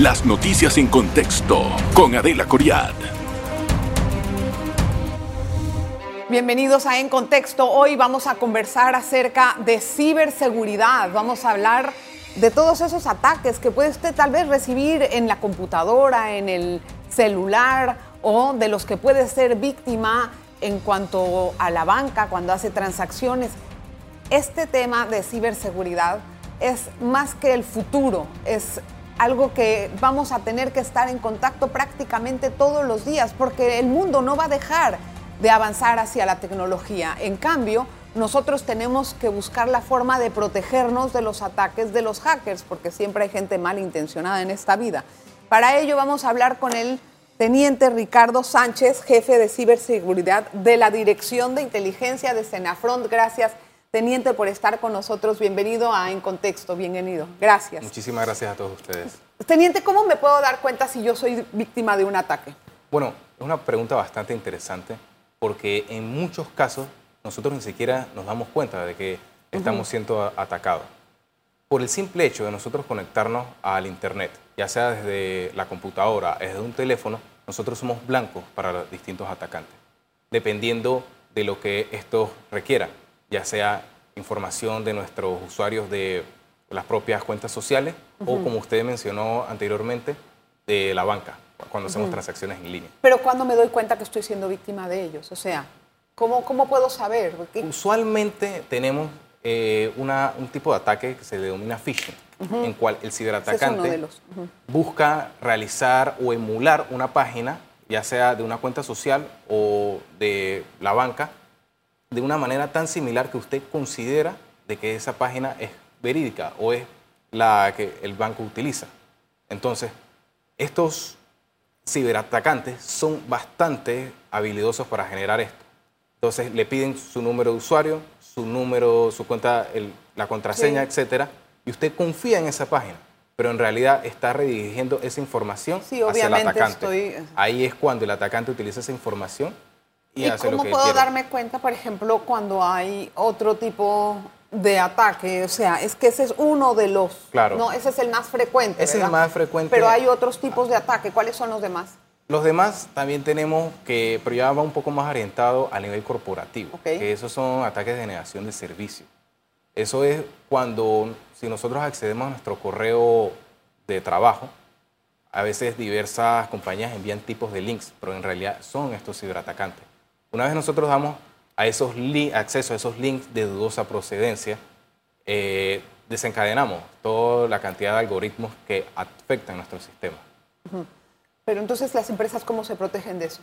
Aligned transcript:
Las 0.00 0.24
noticias 0.24 0.78
en 0.78 0.86
contexto 0.86 1.60
con 1.92 2.14
Adela 2.14 2.44
Coriad. 2.46 2.92
Bienvenidos 6.28 6.86
a 6.86 7.00
En 7.00 7.08
Contexto. 7.08 7.68
Hoy 7.68 7.96
vamos 7.96 8.28
a 8.28 8.36
conversar 8.36 8.94
acerca 8.94 9.56
de 9.64 9.80
ciberseguridad. 9.80 11.10
Vamos 11.12 11.44
a 11.44 11.50
hablar 11.50 11.92
de 12.36 12.52
todos 12.52 12.80
esos 12.80 13.08
ataques 13.08 13.58
que 13.58 13.72
puede 13.72 13.88
usted 13.88 14.14
tal 14.14 14.30
vez 14.30 14.46
recibir 14.46 15.02
en 15.02 15.26
la 15.26 15.40
computadora, 15.40 16.36
en 16.36 16.48
el 16.48 16.80
celular 17.08 17.98
o 18.22 18.52
de 18.52 18.68
los 18.68 18.86
que 18.86 18.96
puede 18.96 19.26
ser 19.26 19.56
víctima 19.56 20.30
en 20.60 20.78
cuanto 20.78 21.54
a 21.58 21.70
la 21.70 21.84
banca 21.84 22.28
cuando 22.28 22.52
hace 22.52 22.70
transacciones. 22.70 23.50
Este 24.30 24.68
tema 24.68 25.06
de 25.06 25.24
ciberseguridad 25.24 26.20
es 26.60 26.84
más 27.00 27.34
que 27.34 27.52
el 27.52 27.64
futuro, 27.64 28.28
es 28.44 28.80
algo 29.18 29.52
que 29.52 29.90
vamos 30.00 30.32
a 30.32 30.38
tener 30.40 30.72
que 30.72 30.80
estar 30.80 31.08
en 31.08 31.18
contacto 31.18 31.68
prácticamente 31.68 32.50
todos 32.50 32.86
los 32.86 33.04
días 33.04 33.34
porque 33.36 33.78
el 33.78 33.86
mundo 33.86 34.22
no 34.22 34.36
va 34.36 34.44
a 34.44 34.48
dejar 34.48 34.98
de 35.40 35.50
avanzar 35.50 35.98
hacia 35.98 36.26
la 36.26 36.36
tecnología. 36.40 37.16
En 37.20 37.36
cambio, 37.36 37.86
nosotros 38.14 38.64
tenemos 38.64 39.14
que 39.14 39.28
buscar 39.28 39.68
la 39.68 39.80
forma 39.80 40.18
de 40.18 40.30
protegernos 40.30 41.12
de 41.12 41.22
los 41.22 41.42
ataques 41.42 41.92
de 41.92 42.02
los 42.02 42.20
hackers, 42.20 42.62
porque 42.62 42.90
siempre 42.90 43.24
hay 43.24 43.30
gente 43.30 43.58
malintencionada 43.58 44.42
en 44.42 44.50
esta 44.50 44.76
vida. 44.76 45.04
Para 45.48 45.78
ello 45.78 45.96
vamos 45.96 46.24
a 46.24 46.30
hablar 46.30 46.58
con 46.58 46.74
el 46.74 47.00
teniente 47.38 47.88
Ricardo 47.90 48.42
Sánchez, 48.42 49.02
jefe 49.02 49.38
de 49.38 49.48
ciberseguridad 49.48 50.50
de 50.52 50.76
la 50.76 50.90
Dirección 50.90 51.54
de 51.54 51.62
Inteligencia 51.62 52.34
de 52.34 52.44
Senafront. 52.44 53.08
Gracias, 53.08 53.52
teniente, 53.98 54.32
por 54.32 54.46
estar 54.46 54.78
con 54.78 54.92
nosotros. 54.92 55.40
Bienvenido 55.40 55.92
a 55.92 56.12
En 56.12 56.20
Contexto, 56.20 56.76
bienvenido. 56.76 57.26
Gracias. 57.40 57.82
Muchísimas 57.82 58.24
gracias 58.26 58.52
a 58.52 58.54
todos 58.54 58.80
ustedes. 58.80 59.18
Teniente, 59.44 59.82
¿cómo 59.82 60.04
me 60.04 60.14
puedo 60.14 60.40
dar 60.40 60.60
cuenta 60.60 60.86
si 60.86 61.02
yo 61.02 61.16
soy 61.16 61.44
víctima 61.50 61.96
de 61.96 62.04
un 62.04 62.14
ataque? 62.14 62.54
Bueno, 62.92 63.12
es 63.36 63.44
una 63.44 63.56
pregunta 63.56 63.96
bastante 63.96 64.32
interesante 64.32 64.94
porque 65.40 65.84
en 65.88 66.06
muchos 66.06 66.46
casos 66.54 66.86
nosotros 67.24 67.52
ni 67.52 67.60
siquiera 67.60 68.06
nos 68.14 68.24
damos 68.24 68.46
cuenta 68.54 68.86
de 68.86 68.94
que 68.94 69.18
estamos 69.50 69.88
siendo 69.88 70.32
atacados. 70.36 70.84
Por 71.66 71.82
el 71.82 71.88
simple 71.88 72.24
hecho 72.24 72.44
de 72.44 72.52
nosotros 72.52 72.86
conectarnos 72.86 73.48
al 73.62 73.84
Internet, 73.88 74.30
ya 74.56 74.68
sea 74.68 74.92
desde 74.92 75.50
la 75.56 75.66
computadora, 75.66 76.36
desde 76.38 76.60
un 76.60 76.72
teléfono, 76.72 77.18
nosotros 77.48 77.76
somos 77.76 78.06
blancos 78.06 78.44
para 78.54 78.84
distintos 78.84 79.28
atacantes, 79.28 79.74
dependiendo 80.30 81.02
de 81.34 81.42
lo 81.42 81.58
que 81.58 81.88
esto 81.90 82.30
requiera, 82.52 82.88
ya 83.30 83.44
sea 83.44 83.84
información 84.16 84.84
de 84.84 84.92
nuestros 84.92 85.38
usuarios 85.46 85.90
de 85.90 86.24
las 86.70 86.84
propias 86.84 87.24
cuentas 87.24 87.52
sociales 87.52 87.94
o, 88.20 88.42
como 88.42 88.58
usted 88.58 88.84
mencionó 88.84 89.44
anteriormente, 89.48 90.16
de 90.66 90.92
la 90.94 91.04
banca 91.04 91.38
cuando 91.70 91.88
hacemos 91.88 92.10
transacciones 92.10 92.58
en 92.58 92.70
línea. 92.70 92.90
Pero 93.00 93.18
cuando 93.18 93.44
me 93.44 93.54
doy 93.54 93.68
cuenta 93.68 93.96
que 93.96 94.04
estoy 94.04 94.22
siendo 94.22 94.48
víctima 94.48 94.88
de 94.88 95.02
ellos, 95.02 95.32
o 95.32 95.36
sea, 95.36 95.64
¿cómo, 96.14 96.44
cómo 96.44 96.68
puedo 96.68 96.88
saber? 96.90 97.34
Usualmente 97.68 98.64
tenemos 98.68 99.08
eh, 99.42 99.92
una, 99.96 100.34
un 100.38 100.48
tipo 100.48 100.70
de 100.70 100.76
ataque 100.76 101.16
que 101.16 101.24
se 101.24 101.38
denomina 101.38 101.78
phishing, 101.78 102.14
en 102.64 102.72
cual 102.74 102.98
el 103.02 103.12
ciberatacante 103.12 104.00
busca 104.68 105.32
realizar 105.40 106.16
o 106.24 106.32
emular 106.32 106.86
una 106.90 107.12
página, 107.12 107.58
ya 107.88 108.04
sea 108.04 108.34
de 108.34 108.42
una 108.42 108.58
cuenta 108.58 108.82
social 108.82 109.26
o 109.48 109.98
de 110.18 110.64
la 110.80 110.92
banca, 110.92 111.30
de 112.10 112.20
una 112.20 112.38
manera 112.38 112.72
tan 112.72 112.88
similar 112.88 113.30
que 113.30 113.36
usted 113.36 113.62
considera 113.70 114.36
de 114.66 114.76
que 114.76 114.94
esa 114.94 115.12
página 115.14 115.56
es 115.58 115.70
verídica 116.02 116.52
o 116.58 116.72
es 116.72 116.84
la 117.30 117.72
que 117.76 117.98
el 118.02 118.14
banco 118.14 118.42
utiliza. 118.42 118.86
Entonces, 119.48 119.90
estos 120.56 121.16
ciberatacantes 121.86 122.82
son 122.82 123.22
bastante 123.28 124.12
habilidosos 124.30 124.86
para 124.86 125.06
generar 125.06 125.40
esto. 125.40 125.64
Entonces 126.16 126.52
le 126.52 126.66
piden 126.66 126.98
su 126.98 127.22
número 127.22 127.52
de 127.52 127.58
usuario, 127.58 128.00
su 128.20 128.44
número, 128.44 129.10
su 129.12 129.26
cuenta, 129.26 129.68
la 130.16 130.26
contraseña, 130.26 130.82
etcétera, 130.82 131.30
y 131.64 131.70
usted 131.70 131.94
confía 131.94 132.38
en 132.38 132.46
esa 132.46 132.66
página, 132.66 132.96
pero 133.36 133.50
en 133.50 133.58
realidad 133.58 134.04
está 134.04 134.32
redirigiendo 134.32 134.98
esa 135.02 135.20
información 135.20 135.80
hacia 135.80 136.26
el 136.26 136.34
atacante. 136.34 137.22
Ahí 137.36 137.64
es 137.64 137.74
cuando 137.74 138.04
el 138.04 138.10
atacante 138.10 138.50
utiliza 138.50 138.80
esa 138.80 138.90
información 138.90 139.54
y, 140.18 140.28
hace 140.28 140.50
lo 140.50 140.58
que 140.58 140.68
¿Cómo 140.68 140.70
puedo 140.70 140.92
darme 140.92 141.26
cuenta, 141.26 141.58
por 141.58 141.72
ejemplo, 141.72 142.18
cuando 142.20 142.62
hay 142.62 143.10
otro 143.14 143.56
tipo 143.56 144.16
de 144.50 144.78
ataque, 144.78 145.44
o 145.44 145.48
sea, 145.48 145.80
es 145.82 145.94
que 145.94 146.08
ese 146.08 146.24
es 146.24 146.34
uno 146.36 146.74
de 146.74 146.88
los, 146.88 147.12
claro. 147.30 147.56
no, 147.56 147.70
ese 147.70 147.90
es 147.90 147.98
el 147.98 148.10
más 148.10 148.26
frecuente. 148.26 148.82
Ese 148.82 148.98
es 148.98 149.04
el 149.04 149.10
más 149.10 149.30
frecuente. 149.30 149.70
Pero 149.70 149.88
hay 149.88 150.06
otros 150.06 150.40
tipos 150.40 150.68
de 150.68 150.76
ataque, 150.76 151.12
¿cuáles 151.12 151.36
son 151.36 151.50
los 151.50 151.60
demás? 151.60 151.90
Los 152.28 152.44
demás 152.44 152.88
también 152.94 153.24
tenemos 153.24 153.72
que, 153.86 154.20
pero 154.24 154.36
ya 154.36 154.52
va 154.52 154.62
un 154.62 154.72
poco 154.72 154.90
más 154.90 155.08
orientado 155.08 155.68
a 155.72 155.80
nivel 155.80 156.02
corporativo, 156.02 156.78
que 156.82 157.12
esos 157.12 157.32
son 157.32 157.64
ataques 157.64 157.96
de 157.96 158.06
negación 158.06 158.44
de 158.44 158.52
servicio. 158.52 159.06
Eso 159.74 160.02
es 160.04 160.22
cuando, 160.48 161.14
si 161.38 161.48
nosotros 161.48 161.82
accedemos 161.82 162.26
a 162.26 162.30
nuestro 162.30 162.58
correo 162.58 163.32
de 163.86 164.00
trabajo, 164.00 164.48
a 165.30 165.42
veces 165.42 165.78
diversas 165.78 166.48
compañías 166.48 166.92
envían 166.92 167.20
tipos 167.20 167.52
de 167.52 167.60
links, 167.60 167.92
pero 168.00 168.14
en 168.14 168.22
realidad 168.22 168.58
son 168.60 168.92
estos 168.92 169.20
ciberatacantes. 169.20 169.87
Una 170.30 170.44
vez 170.44 170.54
nosotros 170.54 170.88
damos 170.88 171.16
a 171.56 171.66
esos 171.66 171.94
acceso 172.34 172.72
a 172.72 172.76
esos 172.76 172.98
links 172.98 173.32
de 173.34 173.44
dudosa 173.44 173.84
procedencia, 173.84 174.58
eh, 175.26 175.82
desencadenamos 176.08 176.82
toda 177.02 177.48
la 177.48 177.60
cantidad 177.60 177.92
de 177.94 177.98
algoritmos 178.00 178.52
que 178.66 178.86
afectan 178.94 179.56
nuestro 179.56 179.80
sistema. 179.80 180.16
Pero 181.44 181.60
entonces, 181.60 181.94
¿las 181.94 182.10
empresas 182.10 182.44
cómo 182.44 182.62
se 182.62 182.76
protegen 182.76 183.18
de 183.18 183.26
eso? 183.26 183.40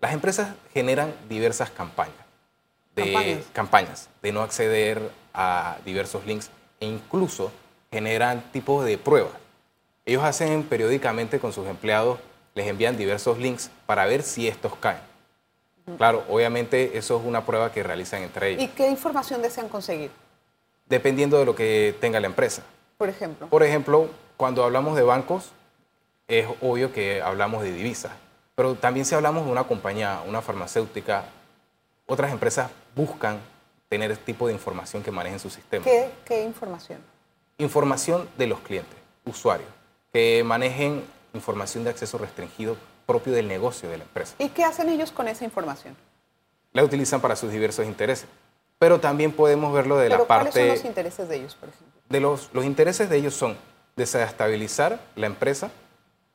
Las 0.00 0.12
empresas 0.12 0.54
generan 0.72 1.12
diversas 1.28 1.70
campañas. 1.70 2.14
De, 2.94 3.44
¿Campañas? 3.52 4.08
de 4.22 4.32
no 4.32 4.42
acceder 4.42 5.10
a 5.32 5.76
diversos 5.84 6.24
links 6.26 6.50
e 6.80 6.86
incluso 6.86 7.52
generan 7.92 8.42
tipos 8.50 8.84
de 8.84 8.98
pruebas. 8.98 9.34
Ellos 10.04 10.24
hacen 10.24 10.62
periódicamente 10.64 11.38
con 11.38 11.52
sus 11.52 11.66
empleados, 11.68 12.18
les 12.54 12.66
envían 12.66 12.96
diversos 12.96 13.38
links 13.38 13.70
para 13.86 14.06
ver 14.06 14.22
si 14.22 14.48
estos 14.48 14.74
caen. 14.76 15.07
Claro, 15.96 16.24
obviamente 16.28 16.98
eso 16.98 17.18
es 17.18 17.24
una 17.24 17.44
prueba 17.44 17.72
que 17.72 17.82
realizan 17.82 18.22
entre 18.22 18.50
ellos. 18.50 18.62
¿Y 18.62 18.68
qué 18.68 18.88
información 18.88 19.42
desean 19.42 19.68
conseguir? 19.68 20.10
Dependiendo 20.86 21.38
de 21.38 21.44
lo 21.44 21.54
que 21.54 21.94
tenga 22.00 22.20
la 22.20 22.26
empresa. 22.26 22.62
Por 22.96 23.08
ejemplo. 23.08 23.46
Por 23.48 23.62
ejemplo, 23.62 24.08
cuando 24.36 24.64
hablamos 24.64 24.96
de 24.96 25.02
bancos, 25.02 25.50
es 26.26 26.46
obvio 26.60 26.92
que 26.92 27.22
hablamos 27.22 27.62
de 27.62 27.72
divisas. 27.72 28.12
Pero 28.54 28.74
también 28.74 29.06
si 29.06 29.14
hablamos 29.14 29.46
de 29.46 29.52
una 29.52 29.64
compañía, 29.64 30.20
una 30.26 30.42
farmacéutica, 30.42 31.24
otras 32.06 32.32
empresas 32.32 32.70
buscan 32.94 33.38
tener 33.88 34.10
este 34.10 34.24
tipo 34.24 34.46
de 34.46 34.52
información 34.52 35.02
que 35.02 35.10
manejen 35.10 35.38
su 35.38 35.48
sistema. 35.48 35.84
¿Qué, 35.84 36.10
qué 36.24 36.42
información? 36.42 36.98
Información 37.56 38.28
de 38.36 38.46
los 38.46 38.60
clientes, 38.60 38.98
usuarios, 39.24 39.68
que 40.12 40.42
manejen 40.44 41.04
información 41.34 41.84
de 41.84 41.90
acceso 41.90 42.18
restringido 42.18 42.76
propio 43.08 43.32
del 43.32 43.48
negocio 43.48 43.88
de 43.88 43.96
la 43.96 44.04
empresa. 44.04 44.34
¿Y 44.38 44.50
qué 44.50 44.64
hacen 44.64 44.90
ellos 44.90 45.10
con 45.10 45.28
esa 45.28 45.42
información? 45.42 45.96
La 46.72 46.84
utilizan 46.84 47.22
para 47.22 47.36
sus 47.36 47.50
diversos 47.50 47.86
intereses. 47.86 48.28
Pero 48.78 49.00
también 49.00 49.32
podemos 49.32 49.72
verlo 49.72 49.96
de 49.96 50.10
la 50.10 50.18
parte... 50.26 50.50
¿Cuáles 50.50 50.54
son 50.54 50.68
los 50.68 50.84
intereses 50.84 51.28
de 51.28 51.36
ellos, 51.36 51.54
por 51.54 51.70
ejemplo? 51.70 52.00
De 52.06 52.20
los, 52.20 52.50
los 52.52 52.66
intereses 52.66 53.08
de 53.08 53.16
ellos 53.16 53.32
son 53.32 53.56
desestabilizar 53.96 55.00
la 55.16 55.26
empresa 55.26 55.70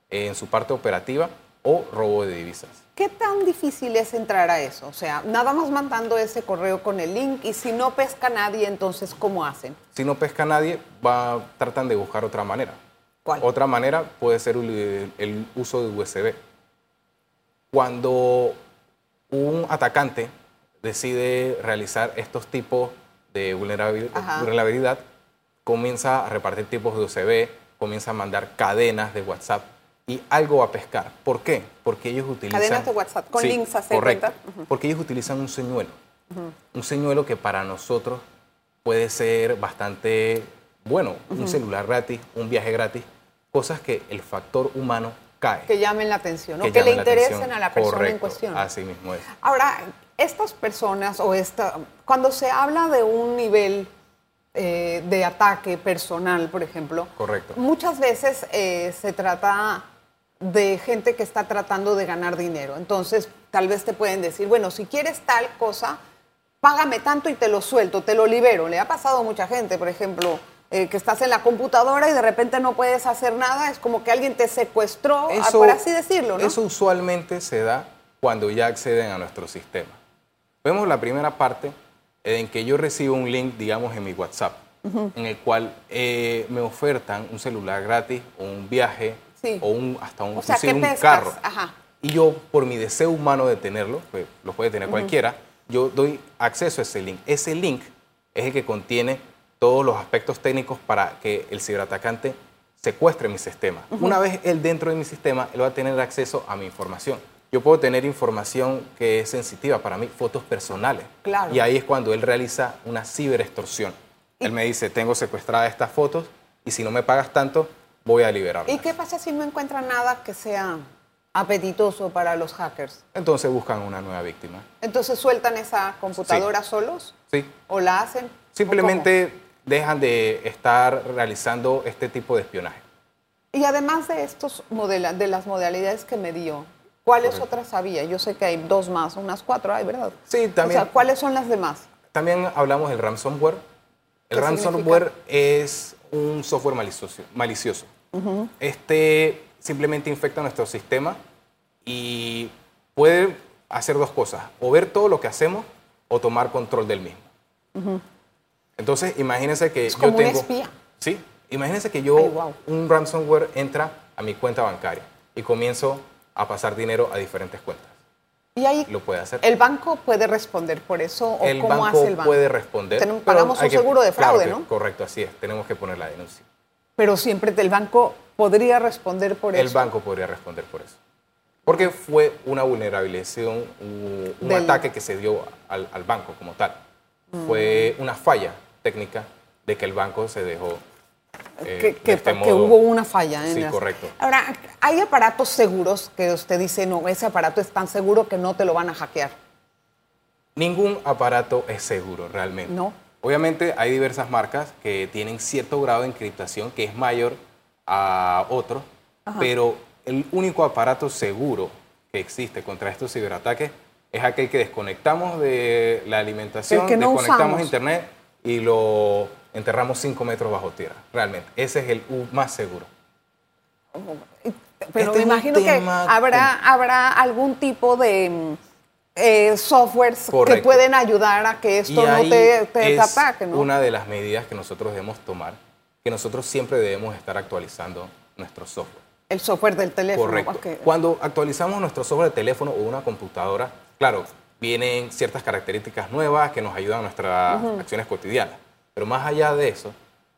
en 0.10 0.34
su 0.34 0.48
parte 0.48 0.74
operativa 0.74 1.30
o 1.62 1.86
robo 1.94 2.26
de 2.26 2.36
divisas. 2.38 2.72
¿Qué 2.96 3.08
tan 3.08 3.46
difícil 3.46 3.96
es 3.96 4.16
entrar 4.16 4.50
a 4.50 4.60
eso? 4.60 4.88
O 4.88 4.94
sea, 4.94 5.22
nada 5.28 5.54
más 5.54 5.70
mandando 5.70 6.18
ese 6.18 6.42
correo 6.42 6.82
con 6.82 7.00
el 7.00 7.14
link 7.14 7.46
y 7.46 7.54
si 7.54 7.72
no 7.72 7.92
pesca 7.92 8.30
nadie, 8.30 8.68
entonces 8.68 9.16
¿cómo 9.18 9.46
hacen? 9.46 9.76
Si 9.94 10.04
no 10.04 10.16
pesca 10.16 10.44
nadie, 10.44 10.80
va, 11.06 11.40
tratan 11.60 11.88
de 11.88 11.96
buscar 11.96 12.26
otra 12.26 12.44
manera. 12.44 12.74
¿Cuál? 13.22 13.42
Otra 13.44 13.68
manera 13.68 14.04
puede 14.20 14.40
ser 14.40 14.58
el 14.58 15.46
uso 15.56 15.88
de 15.88 15.96
USB 15.96 16.34
cuando 17.74 18.54
un 19.32 19.66
atacante 19.68 20.30
decide 20.84 21.58
realizar 21.64 22.14
estos 22.18 22.46
tipos 22.46 22.92
de 23.34 23.56
vulnerabilidad, 23.56 25.00
comienza 25.64 26.24
a 26.24 26.30
repartir 26.30 26.68
tipos 26.68 26.96
de 26.96 27.04
USB, 27.04 27.50
comienza 27.80 28.12
a 28.12 28.14
mandar 28.14 28.52
cadenas 28.56 29.16
de 29.16 29.24
WhatsApp 29.24 29.64
y 30.06 30.22
algo 30.30 30.58
va 30.58 30.66
a 30.66 30.72
pescar. 30.72 31.12
¿Por 31.24 31.42
qué? 31.42 31.64
Porque 31.84 32.10
ellos 32.10 32.30
utilizan... 32.30 32.62
Cadenas 32.62 32.86
de 32.86 32.92
WhatsApp 32.92 33.30
con 33.32 33.42
links 33.42 33.74
a 33.74 33.82
Correcto, 33.82 34.28
porque 34.68 34.86
ellos 34.86 35.00
utilizan 35.00 35.40
un 35.40 35.50
señuelo. 35.50 35.90
Un 36.76 36.84
señuelo 36.84 37.26
que 37.26 37.36
para 37.36 37.64
nosotros 37.64 38.20
puede 38.84 39.10
ser 39.10 39.56
bastante 39.56 40.44
bueno, 40.86 41.16
un 41.28 41.48
celular 41.48 41.88
gratis, 41.88 42.20
un 42.36 42.52
viaje 42.52 42.72
gratis, 42.72 43.02
cosas 43.52 43.80
que 43.80 44.04
el 44.12 44.22
factor 44.22 44.70
humano 44.76 45.23
que 45.68 45.78
llamen 45.80 46.10
la 46.10 46.16
atención 46.16 46.62
o 46.62 46.72
que, 46.72 46.84
le 46.84 46.92
interesen 46.92 47.52
a 47.52 47.60
la 47.60 47.74
persona 47.74 48.10
en 48.10 48.20
cuestión. 48.20 48.58
Así 48.58 48.82
mismo 48.82 49.14
es. 49.14 49.22
Ahora, 49.42 49.80
estas 50.18 50.54
personas 50.54 51.20
o 51.20 51.34
esta, 51.34 51.76
cuando 52.06 52.32
se 52.32 52.50
habla 52.50 52.88
de 52.88 53.04
un 53.04 53.36
nivel 53.36 53.88
eh, 54.54 55.04
de 55.10 55.26
ataque 55.26 55.78
personal, 55.78 56.50
por 56.50 56.62
ejemplo. 56.62 57.08
Correcto. 57.18 57.56
Muchas 57.58 58.00
veces 58.00 58.46
eh, 58.52 58.94
se 59.00 59.12
trata 59.12 59.84
de 60.40 60.78
gente 60.78 61.16
que 61.16 61.24
está 61.24 61.48
tratando 61.48 61.96
de 61.96 62.06
ganar 62.06 62.38
dinero. 62.38 62.76
Entonces, 62.78 63.30
tal 63.50 63.68
vez 63.68 63.84
te 63.84 63.94
pueden 63.94 64.22
decir, 64.22 64.48
bueno, 64.48 64.70
si 64.72 64.86
quieres 64.86 65.22
tal 65.22 65.48
cosa, 65.58 65.98
págame 66.60 67.00
tanto 67.00 67.30
y 67.30 67.34
te 67.34 67.48
lo 67.48 67.62
suelto, 67.62 68.04
te 68.04 68.14
lo 68.14 68.28
libero. 68.28 68.68
Le 68.68 68.80
ha 68.80 68.88
pasado 68.88 69.20
a 69.20 69.24
mucha 69.24 69.48
gente, 69.48 69.78
por 69.78 69.88
ejemplo, 69.88 70.40
eh, 70.74 70.88
que 70.88 70.98
estás 70.98 71.22
en 71.22 71.30
la 71.30 71.44
computadora 71.44 72.10
y 72.10 72.14
de 72.14 72.22
repente 72.24 72.60
no 72.60 72.74
puedes 72.74 73.06
hacer 73.06 73.34
nada, 73.34 73.70
es 73.70 73.78
como 73.78 74.04
que 74.04 74.10
alguien 74.10 74.34
te 74.34 74.48
secuestró, 74.48 75.28
ah, 75.30 75.50
por 75.52 75.70
así 75.70 75.92
decirlo. 75.92 76.40
¿no? 76.40 76.44
Eso 76.44 76.62
usualmente 76.64 77.42
se 77.42 77.62
da 77.62 77.86
cuando 78.20 78.50
ya 78.50 78.66
acceden 78.66 79.12
a 79.12 79.20
nuestro 79.20 79.48
sistema. 79.48 79.92
Vemos 80.64 80.88
la 80.88 81.00
primera 81.00 81.38
parte 81.38 81.72
en 82.24 82.48
que 82.48 82.66
yo 82.66 82.78
recibo 82.78 83.16
un 83.16 83.32
link, 83.32 83.56
digamos, 83.56 83.96
en 83.96 84.04
mi 84.04 84.14
WhatsApp, 84.14 84.54
en 85.16 85.28
el 85.28 85.38
cual 85.38 85.76
eh, 85.92 86.48
me 86.50 86.62
ofertan 86.62 87.28
un 87.32 87.38
celular 87.38 87.84
gratis 87.84 88.24
o 88.40 88.44
un 88.44 88.68
viaje 88.68 89.14
o 89.62 89.68
un, 89.68 90.00
hasta 90.02 90.24
un, 90.24 90.38
un 90.38 90.96
carro. 91.00 91.36
Y 92.02 92.14
yo, 92.14 92.34
por 92.52 92.66
mi 92.66 92.78
deseo 92.78 93.12
humano 93.12 93.46
de 93.46 93.58
tenerlo, 93.58 94.02
pues 94.10 94.26
lo 94.44 94.54
puede 94.54 94.72
tener 94.72 94.90
cualquiera, 94.90 95.36
yo 95.68 95.90
doy 95.90 96.20
acceso 96.40 96.82
a 96.82 96.84
ese 96.84 97.04
link. 97.04 97.20
Ese 97.28 97.54
link 97.54 97.84
es 98.34 98.46
el 98.46 98.54
que 98.54 98.66
contiene 98.66 99.20
todos 99.64 99.86
los 99.86 99.96
aspectos 99.96 100.42
técnicos 100.42 100.78
para 100.78 101.20
que 101.22 101.48
el 101.50 101.62
ciberatacante 101.62 102.36
secuestre 102.76 103.30
mi 103.30 103.38
sistema. 103.38 103.80
Una 103.92 104.20
vez 104.20 104.42
él 104.44 104.62
dentro 104.62 104.92
de 104.92 104.98
mi 104.98 105.06
sistema, 105.06 105.48
él 105.54 105.62
va 105.62 105.68
a 105.68 105.74
tener 105.74 105.98
acceso 106.02 106.44
a 106.50 106.58
mi 106.58 106.66
información. 106.66 107.18
Yo 107.50 107.62
puedo 107.62 107.80
tener 107.80 108.04
información 108.04 108.86
que 108.98 109.22
es 109.22 109.30
sensitiva 109.30 109.78
para 109.78 109.98
mí, 109.98 110.08
fotos 110.08 110.44
personales. 110.44 111.06
Claro. 111.22 111.56
Y 111.56 111.62
ahí 111.62 111.78
es 111.78 111.86
cuando 111.86 112.14
él 112.14 112.22
realiza 112.22 112.76
una 112.84 113.06
ciberextorsión. 113.06 113.94
Él 114.38 114.52
me 114.52 114.66
dice, 114.66 114.90
tengo 114.90 115.16
secuestradas 115.16 115.72
estas 115.72 115.90
fotos 115.92 116.26
y 116.66 116.72
si 116.72 116.84
no 116.84 116.92
me 116.92 117.02
pagas 117.02 117.32
tanto, 117.32 117.70
voy 118.04 118.24
a 118.24 118.34
liberarlas. 118.34 118.76
¿Y 118.76 118.80
qué 118.80 118.94
pasa 118.94 119.18
si 119.18 119.32
no 119.32 119.46
encuentra 119.46 119.80
nada 119.82 120.24
que 120.26 120.34
sea 120.34 120.78
apetitoso 121.32 122.10
para 122.10 122.36
los 122.36 122.52
hackers? 122.52 123.06
Entonces 123.14 123.50
buscan 123.50 123.82
una 123.82 124.02
nueva 124.02 124.24
víctima. 124.24 124.62
Entonces 124.82 125.18
sueltan 125.18 125.56
esa 125.56 125.96
computadora 126.02 126.64
solos? 126.64 127.16
Sí. 127.32 127.50
¿O 127.70 127.80
la 127.80 128.02
hacen? 128.02 128.30
Simplemente 128.52 129.43
dejan 129.66 130.00
de 130.00 130.42
estar 130.46 131.04
realizando 131.16 131.84
este 131.86 132.10
tipo 132.10 132.36
de 132.36 132.42
espionaje. 132.42 132.80
Y 133.52 133.64
además 133.66 134.08
de 134.08 134.24
estos 134.24 134.64
de 134.70 135.28
las 135.28 135.46
modalidades 135.46 136.06
que 136.06 136.18
me 136.18 136.34
dio, 136.34 136.66
¿cuáles 137.04 137.40
otras 137.40 137.74
había? 137.74 138.04
Yo 138.04 138.18
sé 138.18 138.36
que 138.36 138.46
hay 138.46 138.58
dos 138.58 138.90
más, 138.90 139.16
unas 139.16 139.44
cuatro 139.44 139.74
hay, 139.74 139.86
¿verdad? 139.86 140.12
Sí, 140.26 140.48
también. 140.48 140.82
O 140.82 140.84
sea, 140.84 140.92
¿cuáles 140.92 141.20
son 141.20 141.34
las 141.34 141.48
demás? 141.48 141.84
También 142.12 142.48
hablamos 142.56 142.90
del 142.90 143.00
ransomware. 143.00 143.56
El 144.30 144.40
ransomware 144.40 145.12
es 145.28 145.96
un 146.12 146.44
software 146.44 146.76
malicioso. 146.76 147.24
malicioso. 147.36 147.86
Este 148.60 149.44
simplemente 149.60 150.10
infecta 150.10 150.42
nuestro 150.42 150.66
sistema 150.66 151.16
y 151.86 152.50
puede 152.94 153.36
hacer 153.70 153.98
dos 153.98 154.12
cosas, 154.12 154.44
o 154.60 154.70
ver 154.70 154.86
todo 154.88 155.08
lo 155.08 155.20
que 155.20 155.28
hacemos 155.28 155.66
o 156.08 156.20
tomar 156.20 156.52
control 156.52 156.88
del 156.88 157.02
mismo. 157.02 158.02
Entonces, 158.78 159.14
imagínense 159.18 159.72
que 159.72 159.88
es 159.88 159.96
como 159.96 160.18
Un 160.18 160.24
espía. 160.24 160.70
Sí, 161.00 161.20
imagínense 161.50 161.92
que 161.92 162.02
yo, 162.02 162.18
un 162.68 162.90
ransomware 162.90 163.50
entra 163.56 163.92
a 164.16 164.22
mi 164.22 164.34
cuenta 164.34 164.62
bancaria 164.62 165.04
y 165.36 165.42
comienzo 165.42 166.00
a 166.36 166.48
pasar 166.48 166.76
dinero 166.76 167.10
a 167.14 167.18
diferentes 167.18 167.62
cuentas. 167.62 167.88
¿Y 168.56 168.66
ahí 168.66 168.86
lo 168.90 169.00
puede 169.00 169.20
hacer? 169.20 169.40
¿El 169.42 169.56
banco 169.56 169.96
puede 169.96 170.28
responder 170.28 170.80
por 170.82 171.02
eso 171.02 171.28
o 171.28 171.46
el 171.46 171.60
cómo 171.60 171.80
banco 171.80 171.98
hace 171.98 172.08
el 172.08 172.16
banco? 172.16 172.30
puede 172.30 172.48
responder. 172.48 173.22
pagamos 173.22 173.62
un 173.62 173.70
seguro 173.70 174.02
de 174.02 174.12
fraude, 174.12 174.46
¿no? 174.46 174.68
Correcto, 174.68 175.04
así 175.04 175.24
es. 175.24 175.32
Tenemos 175.40 175.66
que 175.66 175.76
poner 175.76 175.98
la 175.98 176.08
denuncia. 176.08 176.46
Pero 176.96 177.18
siempre 177.18 177.54
el 177.58 177.70
banco 177.70 178.14
podría 178.36 178.78
responder 178.78 179.36
por 179.36 179.56
eso. 179.56 179.62
El 179.62 179.70
banco 179.70 180.02
podría 180.02 180.28
responder 180.28 180.66
por 180.66 180.82
eso. 180.82 180.96
Porque 181.66 181.90
fue 181.90 182.34
una 182.46 182.62
vulnerabilización, 182.64 183.64
un, 183.80 184.52
ataque 184.52 184.92
que 184.92 185.02
se 185.02 185.18
dio 185.18 185.40
al, 185.68 186.04
banco 186.06 186.36
como 186.38 186.52
tal. 186.54 186.76
Mm. 187.32 187.48
Fue 187.48 187.96
una 187.98 188.14
falla 188.14 188.54
técnica 188.84 189.24
de 189.66 189.78
que 189.78 189.86
el 189.86 189.94
banco 189.94 190.28
se 190.28 190.44
dejó 190.44 190.78
eh, 191.66 191.98
que, 192.04 192.14
este 192.14 192.34
hubo 192.34 192.76
una 192.76 193.06
falla. 193.06 193.48
En 193.48 193.56
sí, 193.56 193.64
correcto. 193.72 194.08
Ahora, 194.20 194.54
¿hay 194.82 195.00
aparatos 195.00 195.50
seguros 195.50 196.12
que 196.16 196.32
usted 196.32 196.60
dice, 196.60 196.86
no, 196.86 197.08
ese 197.08 197.26
aparato 197.26 197.62
es 197.62 197.72
tan 197.72 197.88
seguro 197.88 198.28
que 198.28 198.38
no 198.38 198.56
te 198.56 198.66
lo 198.66 198.74
van 198.74 198.90
a 198.90 198.94
hackear? 198.94 199.32
Ningún 200.56 201.00
aparato 201.06 201.66
es 201.68 201.82
seguro 201.82 202.28
realmente. 202.28 202.74
No. 202.74 202.94
Obviamente 203.22 203.74
hay 203.78 203.92
diversas 203.92 204.30
marcas 204.30 204.74
que 204.84 205.10
tienen 205.12 205.40
cierto 205.40 205.82
grado 205.82 206.02
de 206.02 206.08
encriptación 206.10 206.72
que 206.72 206.84
es 206.84 206.94
mayor 206.94 207.36
a 207.88 208.46
otro, 208.50 208.84
pero 209.40 209.78
el 210.06 210.26
único 210.32 210.66
aparato 210.66 211.10
seguro 211.10 211.70
que 212.12 212.20
existe 212.20 212.64
contra 212.64 212.92
estos 212.92 213.14
ciberataques 213.14 213.72
es 214.12 214.24
aquel 214.24 214.50
que 214.50 214.58
desconectamos 214.58 215.40
de 215.40 216.04
la 216.06 216.20
alimentación, 216.20 216.86
desconectamos 216.86 217.62
internet 217.62 218.04
y 218.44 218.60
lo 218.60 219.28
enterramos 219.54 220.00
5 220.00 220.24
metros 220.26 220.52
bajo 220.52 220.72
tierra, 220.72 220.96
realmente. 221.12 221.48
Ese 221.56 221.80
es 221.80 221.90
el 221.90 222.04
más 222.32 222.54
seguro. 222.54 222.86
Pero 224.92 225.12
este 225.12 225.26
me 225.26 225.34
imagino 225.34 225.60
que 225.60 225.82
habrá, 225.88 226.60
habrá 226.60 227.10
algún 227.10 227.56
tipo 227.56 227.96
de 227.96 228.56
eh, 229.16 229.56
softwares 229.58 230.30
que 230.48 230.58
pueden 230.58 230.94
ayudar 230.94 231.46
a 231.46 231.62
que 231.62 231.80
esto 231.80 232.06
no 232.06 232.22
te, 232.30 232.68
te 232.74 232.96
es 232.96 233.00
ataque. 233.00 233.46
¿no? 233.46 233.58
Una 233.58 233.80
de 233.80 233.92
las 233.92 234.08
medidas 234.08 234.46
que 234.46 234.56
nosotros 234.56 234.92
debemos 234.92 235.20
tomar, 235.20 235.54
que 236.04 236.10
nosotros 236.10 236.46
siempre 236.46 236.80
debemos 236.80 237.16
estar 237.16 237.38
actualizando 237.38 238.10
nuestro 238.36 238.66
software. 238.66 239.04
El 239.30 239.40
software 239.40 239.76
del 239.76 239.92
teléfono. 239.92 240.26
Correcto. 240.26 240.84
Cuando 240.84 241.18
actualizamos 241.22 241.80
nuestro 241.80 242.04
software 242.04 242.30
de 242.30 242.36
teléfono 242.36 242.72
o 242.72 242.82
una 242.82 243.02
computadora, 243.02 243.72
claro, 243.98 244.26
vienen 244.64 245.12
ciertas 245.12 245.44
características 245.44 246.10
nuevas 246.10 246.54
que 246.54 246.62
nos 246.62 246.74
ayudan 246.74 247.00
a 247.00 247.02
nuestras 247.02 247.62
acciones 247.82 248.08
cotidianas. 248.08 248.56
Pero 248.94 249.06
más 249.06 249.28
allá 249.28 249.54
de 249.54 249.68
eso, 249.68 249.94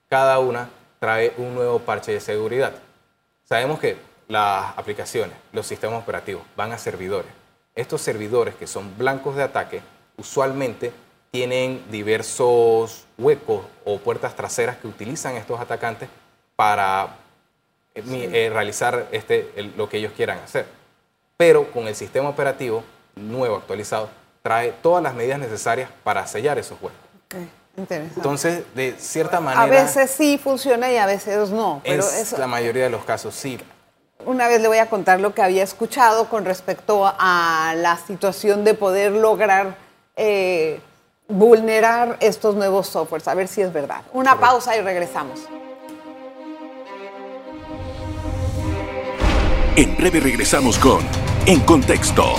cada 0.09 0.39
una 0.39 0.67
trae 0.99 1.31
un 1.37 1.53
nuevo 1.53 1.77
parche 1.77 2.11
de 2.11 2.19
seguridad. 2.19 2.73
Sabemos 3.43 3.79
que 3.79 3.97
las 4.27 4.75
aplicaciones, 4.79 5.37
los 5.53 5.67
sistemas 5.67 6.01
operativos 6.01 6.41
van 6.55 6.71
a 6.71 6.79
servidores. 6.79 7.31
Estos 7.75 8.01
servidores 8.01 8.55
que 8.55 8.65
son 8.65 8.97
blancos 8.97 9.35
de 9.35 9.43
ataque 9.43 9.81
usualmente 10.17 10.91
tienen 11.29 11.83
diversos 11.91 13.05
huecos 13.19 13.63
o 13.83 13.99
puertas 13.99 14.35
traseras 14.35 14.77
que 14.77 14.87
utilizan 14.87 15.35
estos 15.35 15.59
atacantes 15.59 16.09
para 16.55 17.17
eh, 17.93 18.01
eh, 18.33 18.49
realizar 18.51 19.07
este, 19.11 19.51
lo 19.77 19.87
que 19.87 19.97
ellos 19.97 20.13
quieran 20.13 20.39
hacer. 20.39 20.65
Pero 21.37 21.71
con 21.71 21.87
el 21.87 21.95
sistema 21.95 22.29
operativo 22.29 22.83
nuevo, 23.15 23.55
actualizado, 23.57 24.09
trae 24.45 24.73
todas 24.73 25.01
las 25.01 25.15
medidas 25.15 25.39
necesarias 25.39 25.89
para 26.03 26.27
sellar 26.27 26.59
esos 26.59 26.77
huecos. 26.79 26.99
Entonces, 27.75 28.61
de 28.75 28.93
cierta 28.99 29.39
manera... 29.39 29.63
A 29.63 29.65
veces 29.65 30.11
sí 30.11 30.39
funciona 30.41 30.91
y 30.91 30.97
a 30.97 31.07
veces 31.07 31.49
no. 31.49 31.81
Pero 31.83 32.03
es 32.03 32.31
la 32.33 32.45
mayoría 32.45 32.83
de 32.83 32.91
los 32.91 33.03
casos, 33.05 33.33
sí. 33.33 33.59
Una 34.23 34.47
vez 34.47 34.61
le 34.61 34.67
voy 34.67 34.77
a 34.77 34.85
contar 34.85 35.19
lo 35.19 35.33
que 35.33 35.41
había 35.41 35.63
escuchado 35.63 36.29
con 36.29 36.45
respecto 36.45 37.11
a 37.17 37.73
la 37.75 37.97
situación 37.97 38.63
de 38.63 38.75
poder 38.75 39.13
lograr 39.13 39.77
eh, 40.15 40.79
vulnerar 41.27 42.17
estos 42.19 42.53
nuevos 42.53 42.85
softwares, 42.85 43.27
a 43.27 43.33
ver 43.33 43.47
si 43.47 43.63
es 43.63 43.73
verdad. 43.73 44.03
Una 44.13 44.39
pausa 44.39 44.77
y 44.77 44.81
regresamos. 44.81 45.39
En 49.75 49.97
breve 49.97 50.19
regresamos 50.19 50.77
con 50.77 50.99
En 51.47 51.61
Contexto. 51.61 52.35